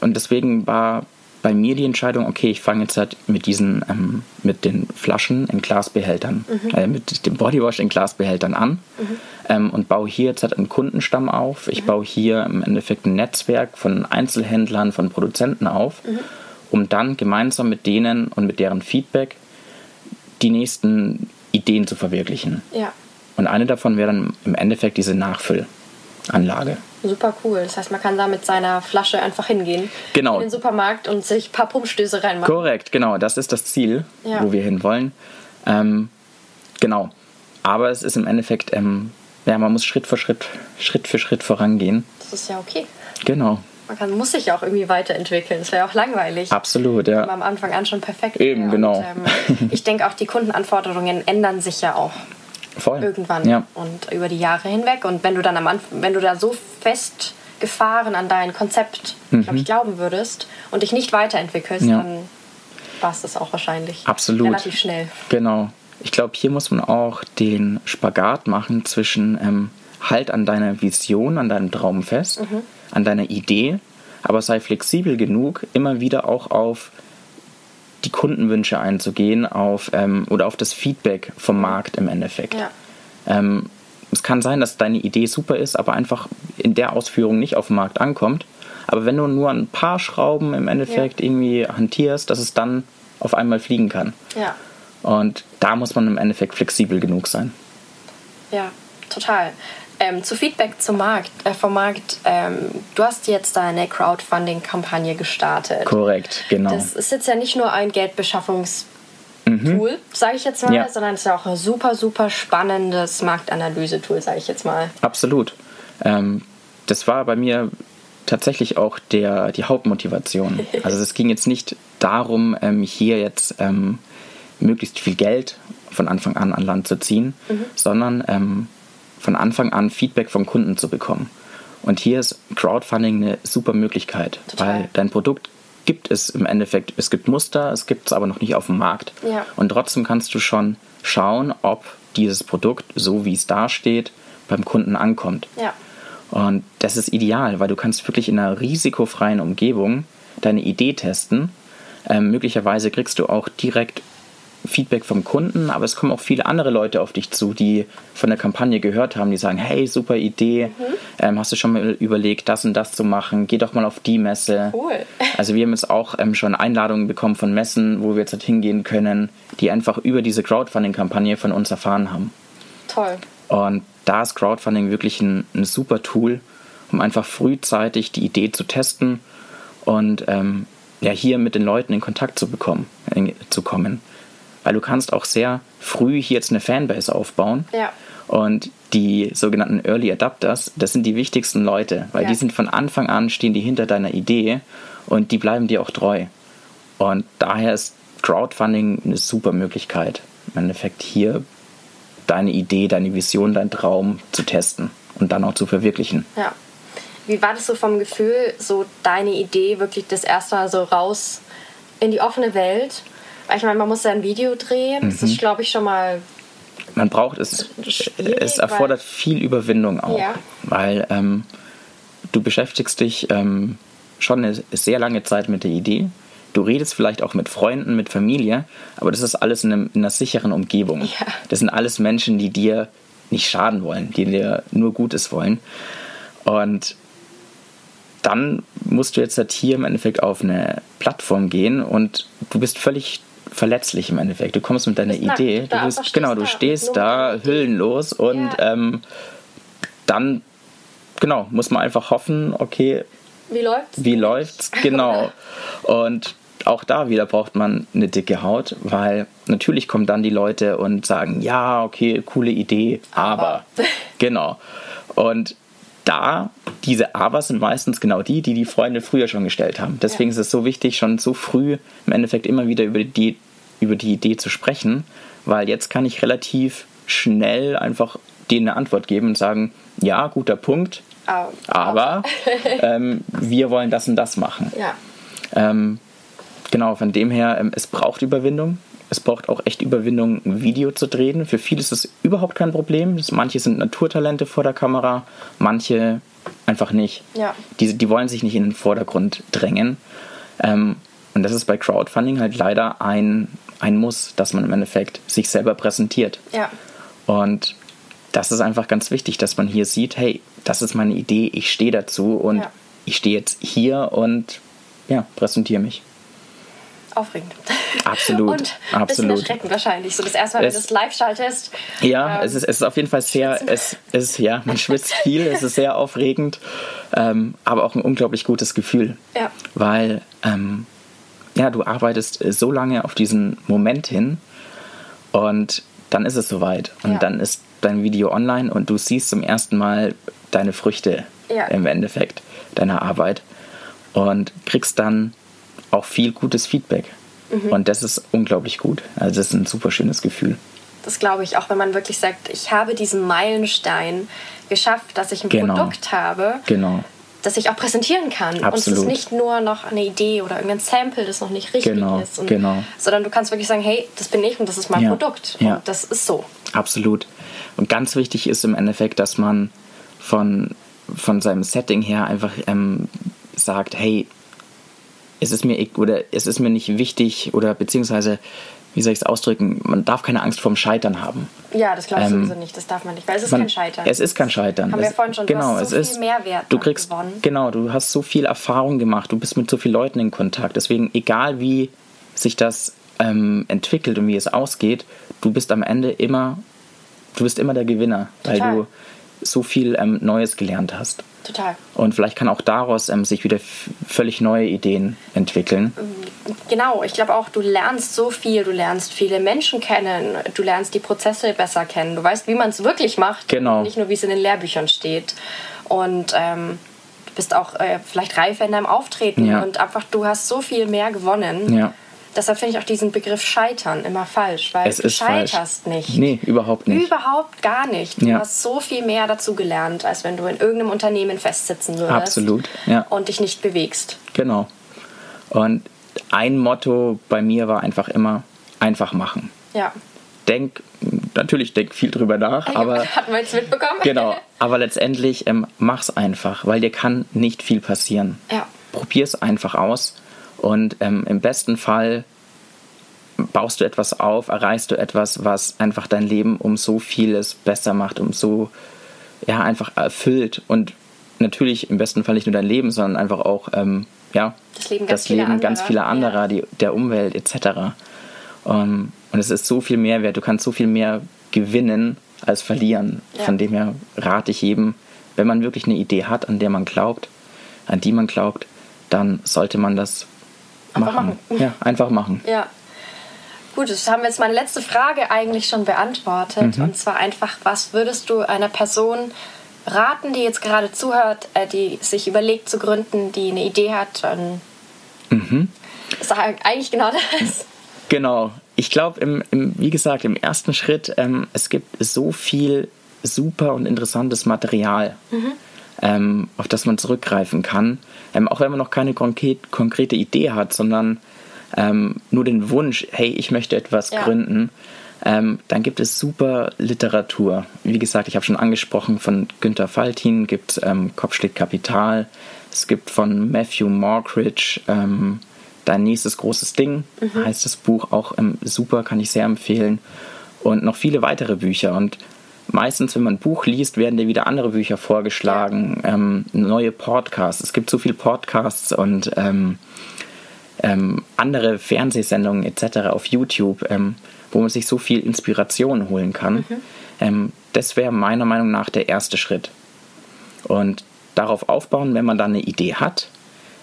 [0.00, 1.06] Und deswegen war
[1.42, 5.46] bei mir die Entscheidung, okay, ich fange jetzt halt mit diesen, ähm, mit den Flaschen
[5.48, 6.70] in Glasbehältern, mhm.
[6.70, 9.16] äh, mit dem Bodywash in Glasbehältern an mhm.
[9.50, 11.68] ähm, und baue hier jetzt halt einen Kundenstamm auf.
[11.68, 11.86] Ich mhm.
[11.86, 16.20] baue hier im Endeffekt ein Netzwerk von Einzelhändlern, von Produzenten auf mhm
[16.74, 19.36] um dann gemeinsam mit denen und mit deren Feedback
[20.42, 22.62] die nächsten Ideen zu verwirklichen.
[22.72, 22.92] Ja.
[23.36, 26.76] Und eine davon wäre dann im Endeffekt diese Nachfüllanlage.
[27.04, 27.60] Super cool.
[27.62, 30.36] Das heißt, man kann da mit seiner Flasche einfach hingehen genau.
[30.36, 32.52] in den Supermarkt und sich ein paar Pumpstöße reinmachen.
[32.52, 33.18] Korrekt, genau.
[33.18, 34.42] Das ist das Ziel, ja.
[34.42, 35.12] wo wir hinwollen.
[35.66, 36.08] Ähm,
[36.84, 37.08] Genau.
[37.62, 39.12] Aber es ist im Endeffekt, ähm,
[39.46, 40.44] ja, man muss Schritt für Schritt,
[40.78, 42.04] Schritt für Schritt vorangehen.
[42.18, 42.86] Das ist ja okay.
[43.24, 43.60] Genau.
[43.88, 45.60] Man kann, muss sich ja auch irgendwie weiterentwickeln.
[45.60, 46.50] Das wäre auch langweilig.
[46.52, 47.20] Absolut, ja.
[47.20, 48.70] Wenn man am Anfang an schon perfekt Eben, wäre.
[48.72, 48.98] genau.
[48.98, 49.04] Und,
[49.60, 52.12] ähm, ich denke auch, die Kundenanforderungen ändern sich ja auch
[52.78, 53.02] Voll.
[53.02, 53.64] irgendwann Ja.
[53.74, 55.04] und über die Jahre hinweg.
[55.04, 59.56] Und wenn du dann am Anfang, wenn du da so festgefahren an dein Konzept, glaube
[59.56, 61.90] ich, glauben würdest und dich nicht weiterentwickelst, Mhm.
[61.90, 61.96] Ja.
[61.98, 62.18] dann
[63.00, 64.02] war es das auch wahrscheinlich.
[64.06, 64.46] Absolut.
[64.46, 65.08] Relativ schnell.
[65.28, 65.68] Genau.
[66.00, 69.70] Ich glaube, hier muss man auch den Spagat machen zwischen ähm,
[70.00, 72.62] halt an deiner Vision, an deinem Traum fest, Mhm.
[72.94, 73.78] An deiner Idee,
[74.22, 76.90] aber sei flexibel genug, immer wieder auch auf
[78.04, 82.54] die Kundenwünsche einzugehen, auf ähm, oder auf das Feedback vom Markt im Endeffekt.
[82.54, 82.70] Ja.
[83.26, 83.70] Ähm,
[84.12, 87.68] es kann sein, dass deine Idee super ist, aber einfach in der Ausführung nicht auf
[87.68, 88.46] dem Markt ankommt.
[88.86, 92.84] Aber wenn du nur ein paar Schrauben im Endeffekt irgendwie hantierst, dass es dann
[93.18, 94.12] auf einmal fliegen kann.
[94.36, 94.54] Ja.
[95.02, 97.52] Und da muss man im Endeffekt flexibel genug sein.
[98.50, 98.70] Ja,
[99.10, 99.52] total.
[100.06, 102.18] Ähm, zu Feedback zum Markt, äh, vom Markt.
[102.24, 102.56] Ähm,
[102.94, 105.86] du hast jetzt deine Crowdfunding-Kampagne gestartet.
[105.86, 106.74] Korrekt, genau.
[106.74, 110.74] Das ist jetzt ja nicht nur ein Geldbeschaffungstool, sage ich jetzt mal, Mhm.
[110.76, 110.88] Ja.
[110.90, 114.90] sondern es ist ja auch ein super, super spannendes Marktanalyse-Tool, sage ich jetzt mal.
[115.00, 115.54] Absolut.
[116.04, 116.42] Ähm,
[116.86, 117.70] das war bei mir
[118.26, 120.66] tatsächlich auch der, die Hauptmotivation.
[120.82, 123.98] Also es ging jetzt nicht darum, ähm, hier jetzt ähm,
[124.60, 125.56] möglichst viel Geld
[125.90, 127.32] von Anfang an an Land zu ziehen,
[127.76, 128.68] sondern ähm,
[129.24, 131.30] von Anfang an Feedback von Kunden zu bekommen.
[131.82, 134.68] Und hier ist Crowdfunding eine super Möglichkeit, Total.
[134.68, 135.50] weil dein Produkt
[135.86, 138.78] gibt es im Endeffekt, es gibt Muster, es gibt es aber noch nicht auf dem
[138.78, 139.12] Markt.
[139.22, 139.44] Ja.
[139.56, 141.84] Und trotzdem kannst du schon schauen, ob
[142.16, 144.12] dieses Produkt, so wie es da steht,
[144.48, 145.48] beim Kunden ankommt.
[145.56, 145.72] Ja,
[146.30, 150.04] Und das ist ideal, weil du kannst wirklich in einer risikofreien Umgebung
[150.40, 151.50] deine Idee testen.
[152.08, 154.02] Ähm, möglicherweise kriegst du auch direkt
[154.66, 158.30] Feedback vom Kunden, aber es kommen auch viele andere Leute auf dich zu, die von
[158.30, 160.70] der Kampagne gehört haben, die sagen, hey, super Idee,
[161.18, 164.00] ähm, hast du schon mal überlegt, das und das zu machen, geh doch mal auf
[164.00, 164.72] die Messe.
[164.74, 164.92] Cool.
[165.36, 168.44] Also wir haben jetzt auch ähm, schon Einladungen bekommen von Messen, wo wir jetzt halt
[168.44, 172.32] hingehen können, die einfach über diese Crowdfunding-Kampagne von uns erfahren haben.
[172.86, 173.16] toll.
[173.48, 176.40] Und da ist Crowdfunding wirklich ein, ein super Tool,
[176.92, 179.20] um einfach frühzeitig die Idee zu testen
[179.84, 180.66] und ähm,
[181.00, 184.00] ja, hier mit den Leuten in Kontakt zu bekommen, in, zu kommen.
[184.64, 187.66] Weil du kannst auch sehr früh hier jetzt eine Fanbase aufbauen.
[187.72, 187.92] Ja.
[188.26, 192.28] Und die sogenannten Early Adapters, das sind die wichtigsten Leute, weil Ja.
[192.28, 194.60] die sind von Anfang an, stehen die hinter deiner Idee
[195.06, 196.26] und die bleiben dir auch treu.
[196.98, 200.22] Und daher ist Crowdfunding eine super Möglichkeit,
[200.54, 201.44] im Endeffekt hier
[202.26, 204.90] deine Idee, deine Vision, dein Traum zu testen
[205.20, 206.24] und dann auch zu verwirklichen.
[206.36, 206.52] Ja.
[207.26, 211.40] Wie war das so vom Gefühl, so deine Idee wirklich das erste Mal so raus
[212.00, 213.02] in die offene Welt?
[213.46, 215.10] Weil ich meine, man muss ja ein Video drehen.
[215.10, 215.28] Das Mhm.
[215.28, 216.20] ist, glaube ich, schon mal
[216.94, 217.68] Man braucht es,
[218.16, 220.34] es erfordert viel Überwindung auch, Ja.
[220.64, 221.44] weil ähm,
[222.32, 223.78] du beschäftigst dich ähm,
[224.18, 226.08] schon eine sehr lange Zeit mit der Idee.
[226.52, 228.64] Du redest vielleicht auch mit Freunden, mit Familie,
[228.96, 231.02] aber das ist alles in, einem, in einer sicheren Umgebung.
[231.02, 231.26] Ja.
[231.48, 232.88] Das sind alles Menschen, die dir
[233.30, 235.58] nicht schaden wollen, die dir nur Gutes wollen.
[236.44, 236.94] Und
[238.22, 242.78] dann musst du jetzt halt hier im Endeffekt auf eine Plattform gehen und du bist
[242.78, 243.20] völlig
[243.54, 244.56] verletzlich im Endeffekt.
[244.56, 245.40] Du kommst mit deiner nackt.
[245.40, 248.72] Idee, Da du bist, stehst genau, du da, stehst da deiner hüllenlos und Ja.
[248.72, 249.00] ähm,
[250.06, 250.42] dann
[251.20, 253.04] genau muss man einfach hoffen, okay,
[253.50, 254.04] Wie läuft's?
[254.04, 255.30] wie läuft's genau
[255.84, 256.34] und
[256.66, 261.04] auch da wieder braucht man eine dicke Haut, weil natürlich kommen dann die Leute und
[261.04, 263.64] sagen, ja, okay, coole Idee, aber, Aber.
[264.18, 264.58] genau.
[265.14, 265.56] Und
[266.04, 266.50] da,
[266.84, 269.98] diese Aber sind meistens genau die, die die Freunde früher schon gestellt haben.
[270.02, 270.32] Deswegen Ja.
[270.34, 273.36] ist es so wichtig, schon so früh im Endeffekt immer wieder über die,
[273.80, 275.04] über die Idee zu sprechen,
[275.46, 278.18] weil jetzt kann ich relativ schnell einfach
[278.50, 282.22] denen eine Antwort geben und sagen, ja, guter Punkt, Ah, aber
[282.82, 284.70] ähm, wir wollen das und das machen.
[284.78, 284.94] Ja.
[285.56, 285.98] Ähm,
[286.70, 288.76] genau, von dem her, ähm, es braucht Überwindung.
[289.14, 291.46] Es braucht auch echt Überwindung, ein Video zu drehen.
[291.46, 293.16] Für viele ist das überhaupt kein Problem.
[293.30, 295.22] Manche sind Naturtalente vor der Kamera,
[295.60, 296.20] manche
[296.66, 297.22] einfach nicht.
[297.34, 297.54] Ja.
[297.78, 299.98] Die, die wollen sich nicht in den Vordergrund drängen.
[300.60, 300.96] Ähm,
[301.34, 303.46] und das ist bei Crowdfunding halt leider ein,
[303.78, 306.40] ein Muss, dass man im Endeffekt sich selber präsentiert.
[306.52, 306.72] Ja.
[307.26, 307.76] Und
[308.32, 311.70] das ist einfach ganz wichtig, dass man hier sieht, hey, das ist meine Idee, ich
[311.70, 312.72] stehe dazu und Ja.
[313.04, 314.58] ich stehe jetzt hier und
[315.08, 316.02] ja, präsentiere mich.
[317.14, 317.52] Aufregend.
[318.04, 319.08] Absolut, Und absolut.
[319.08, 320.16] bisschen erschreckend wahrscheinlich.
[320.16, 321.70] So das erste Mal, wenn du Es- live schaltest.
[322.00, 325.12] Ja, Ähm, es, ist, es ist auf jeden Fall sehr, es ist, ja, man schwitzt
[325.22, 326.58] viel, es ist sehr aufregend,
[327.16, 329.16] ähm, aber auch ein unglaublich gutes Gefühl.
[329.36, 329.50] Ja.
[329.74, 330.86] Weil, ähm,
[331.54, 334.38] ja, du arbeitest so lange auf diesen Moment hin
[335.32, 336.92] und dann ist es soweit.
[337.02, 337.18] Und Ja.
[337.18, 340.14] dann ist dein Video online und du siehst zum ersten Mal
[340.50, 341.66] deine Früchte Ja.
[341.66, 342.42] im Endeffekt
[342.74, 343.42] deiner Arbeit
[344.14, 345.32] und kriegst dann
[345.94, 347.06] auch viel gutes Feedback.
[347.50, 347.72] Mhm.
[347.72, 349.02] Und das ist unglaublich gut.
[349.16, 350.56] Also das ist ein super schönes Gefühl.
[351.04, 354.28] Das glaube ich auch, wenn man wirklich sagt, ich habe diesen Meilenstein
[354.68, 355.74] geschafft, dass ich ein Genau.
[355.74, 357.04] Produkt habe, Genau.
[357.42, 358.54] das ich auch präsentieren kann.
[358.54, 359.00] Und es Absolut.
[359.00, 362.38] ist nicht nur noch eine Idee oder irgendein Sample, das noch nicht richtig Genau, ist.
[362.38, 362.82] Und, genau.
[362.98, 365.58] Sondern du kannst wirklich sagen, hey, das bin ich und das ist mein Ja, Produkt.
[365.60, 365.76] ja.
[365.76, 366.44] Und das ist so.
[366.72, 367.26] Absolut.
[367.76, 369.70] Und ganz wichtig ist im Endeffekt, dass man
[370.18, 370.70] von,
[371.14, 373.08] von seinem Setting her einfach ähm,
[373.56, 374.26] sagt, hey,
[375.44, 378.38] es ist mir oder es ist mir nicht wichtig oder beziehungsweise,
[378.94, 381.48] wie soll ich es ausdrücken, man darf keine Angst vorm Scheitern haben.
[381.72, 382.76] Ja, das glaube ich Ähm, sowieso nicht.
[382.76, 384.06] Das darf man nicht, weil es ist Man- kein Scheitern.
[384.08, 384.92] Es ist kein Scheitern.
[384.92, 387.10] Haben es, wir vorhin schon, du genau, hast so es viel ist, Mehrwert Du kriegst,
[387.10, 387.32] gewonnen.
[387.42, 390.76] genau, du hast so viel Erfahrung gemacht, du bist mit so vielen Leuten in Kontakt.
[390.76, 391.90] Deswegen, egal wie
[392.34, 395.04] sich das ähm, entwickelt und wie es ausgeht,
[395.40, 396.58] du bist am Ende immer,
[397.36, 398.74] du bist immer der Gewinner, weil Total.
[398.76, 398.86] du
[399.42, 401.22] so viel ähm, Neues gelernt hast.
[401.44, 401.76] Total.
[401.94, 403.58] Und vielleicht kann auch daraus ähm, sich wieder
[404.08, 405.92] völlig neue Ideen entwickeln.
[406.68, 410.94] Genau, ich glaube auch, du lernst so viel, du lernst viele Menschen kennen, du lernst
[410.94, 413.82] die Prozesse besser kennen, du weißt, wie man es wirklich macht, Genau.
[413.82, 415.34] nicht nur, wie es in den Lehrbüchern steht.
[415.88, 416.78] Und ähm,
[417.26, 419.62] du bist auch äh, vielleicht reifer in deinem Auftreten Ja.
[419.62, 421.76] und einfach, du hast so viel mehr gewonnen.
[421.76, 421.92] Ja.
[422.36, 425.52] Deshalb finde ich auch diesen Begriff Scheitern immer falsch, weil Es du ist falsch.
[425.52, 426.16] scheiterst nicht.
[426.18, 427.06] Nee, überhaupt nicht.
[427.06, 428.20] Überhaupt gar nicht.
[428.20, 428.40] Du Ja.
[428.40, 432.68] hast so viel mehr dazu gelernt, als wenn du in irgendeinem Unternehmen festsitzen würdest Absolut,
[432.86, 433.06] ja.
[433.10, 434.18] und dich nicht bewegst.
[434.32, 434.66] Genau.
[435.50, 435.82] Und
[436.30, 438.42] ein Motto bei mir war einfach immer,
[438.80, 439.50] einfach machen.
[439.72, 439.92] Ja.
[440.48, 440.82] Denk,
[441.34, 444.00] natürlich denk viel drüber nach, aber Hatten wir jetzt mitbekommen?
[444.02, 448.38] genau, aber letztendlich ähm, mach's einfach, weil dir kann nicht viel passieren.
[448.50, 448.66] Ja.
[448.92, 450.16] Probier's einfach aus
[450.64, 452.24] und ähm, im besten Fall
[453.52, 457.94] baust du etwas auf, erreichst du etwas, was einfach dein Leben um so vieles besser
[457.94, 458.70] macht, um so
[459.46, 460.92] ja einfach erfüllt und
[461.38, 465.06] natürlich im besten Fall nicht nur dein Leben, sondern einfach auch ähm, ja Das Leben
[465.06, 465.86] ganz das vieler Leben ganz anderer.
[465.86, 466.48] vieler anderer, Ja.
[466.48, 467.92] die, der Umwelt etc.
[468.64, 473.20] Um, und es ist so viel Mehrwert, du kannst so viel mehr gewinnen als verlieren.
[473.36, 473.44] Ja.
[473.44, 474.94] Von dem her rate ich jedem,
[475.36, 477.28] wenn man wirklich eine Idee hat, an der man glaubt,
[477.86, 478.66] an die man glaubt,
[479.10, 480.26] dann sollte man das
[480.94, 481.38] Einfach machen.
[481.48, 481.62] machen.
[481.62, 482.40] Ja, einfach machen.
[482.46, 482.66] Ja.
[483.74, 486.78] Gut, das haben wir jetzt meine letzte Frage eigentlich schon beantwortet.
[486.78, 486.84] Mhm.
[486.84, 489.32] Und zwar einfach, was würdest du einer Person
[489.86, 494.22] raten, die jetzt gerade zuhört, äh, die sich überlegt zu gründen, die eine Idee hat?
[495.30, 495.68] Mhm.
[496.20, 497.66] ist eigentlich genau das.
[498.08, 498.52] Genau.
[498.76, 502.88] Ich glaube, wie gesagt, im ersten Schritt, ähm, es gibt so viel
[503.22, 505.16] super und interessantes Material,
[506.02, 507.98] ähm, auf das man zurückgreifen kann.
[508.34, 511.18] Ähm, auch wenn man noch keine konkret, konkrete Idee hat, sondern
[511.76, 514.22] ähm, nur den Wunsch, hey, ich möchte etwas Ja.
[514.22, 514.70] gründen.
[515.24, 517.64] Ähm, dann gibt es super Literatur.
[517.82, 522.26] Wie gesagt, ich habe schon angesprochen, von Günter Faltin gibt es ähm, Kopfschlägt Kapital.
[522.70, 525.40] Es gibt von Matthew Morkridge ähm,
[525.84, 527.04] Dein nächstes großes Ding,
[527.44, 528.10] heißt das Buch.
[528.10, 529.98] Auch ähm, super, kann ich sehr empfehlen.
[530.62, 531.94] Und noch viele weitere Bücher.
[531.94, 532.16] Und
[532.68, 537.62] meistens, wenn man ein Buch liest, werden dir wieder andere Bücher vorgeschlagen, ähm, neue Podcasts.
[537.62, 539.78] Es gibt so viele Podcasts und ähm,
[540.82, 543.08] ähm, andere Fernsehsendungen etc.
[543.08, 544.16] auf YouTube, ähm,
[544.52, 546.64] wo man sich so viel Inspiration holen kann.
[547.20, 549.70] Ähm, das wäre meiner Meinung nach der erste Schritt.
[550.64, 551.04] Und
[551.34, 553.28] darauf aufbauen, wenn man dann eine Idee hat,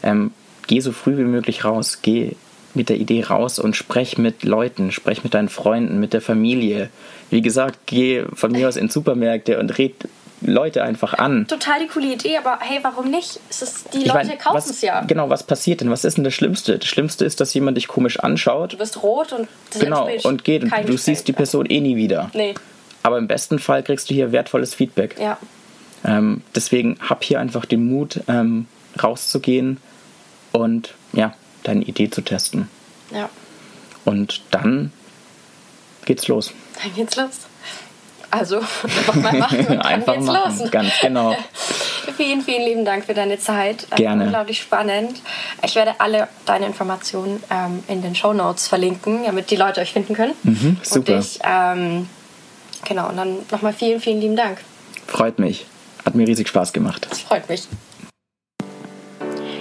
[0.03, 0.31] ähm,
[0.67, 2.35] geh so früh wie möglich raus, geh
[2.75, 6.89] mit der Idee raus und sprech mit Leuten, sprech mit deinen Freunden, mit der Familie.
[7.29, 9.95] Wie gesagt, geh von mir aus in Supermärkte und red
[10.43, 11.45] Leute einfach an.
[11.47, 13.39] Total die coole Idee, aber hey, warum nicht?
[13.49, 15.01] Es ist, die Ich Leute kaufen es ja.
[15.01, 15.91] Genau, was passiert denn?
[15.91, 16.79] Was ist denn das Schlimmste?
[16.79, 18.73] Das Schlimmste ist, dass jemand dich komisch anschaut.
[18.73, 20.63] Du bist rot und das Genau, und geht.
[20.63, 21.33] Und du siehst die.
[21.33, 22.31] Person eh nie wieder.
[22.33, 22.55] Nee,
[23.03, 25.15] Aber im besten Fall kriegst du hier wertvolles Feedback.
[25.19, 25.37] ja.
[26.03, 28.65] Ähm, deswegen hab hier einfach den Mut, ähm,
[29.03, 29.77] rauszugehen
[30.51, 32.69] und ja, deine Idee zu testen.
[33.13, 33.29] Ja,
[34.05, 34.91] Und dann
[36.05, 36.53] geht's los.
[36.81, 37.29] dann geht's los.
[38.33, 40.71] Also, einfach mal machen und dann Einfach geht's machen, los.
[40.71, 41.35] ganz genau.
[42.17, 43.87] Vielen, vielen lieben Dank für deine Zeit.
[43.91, 44.25] Äh, Gerne.
[44.25, 45.21] Unglaublich spannend.
[45.63, 49.93] Ich werde alle deine Informationen ähm, in den Show Notes verlinken, damit die Leute euch
[49.93, 50.33] finden können.
[50.43, 51.15] Mhm, super.
[51.15, 52.07] Und ich, ähm,
[52.85, 54.59] genau, und dann nochmal vielen, vielen lieben Dank.
[55.07, 55.65] Freut mich.
[56.05, 57.07] Hat mir riesig Spaß gemacht.
[57.09, 57.63] Das freut mich.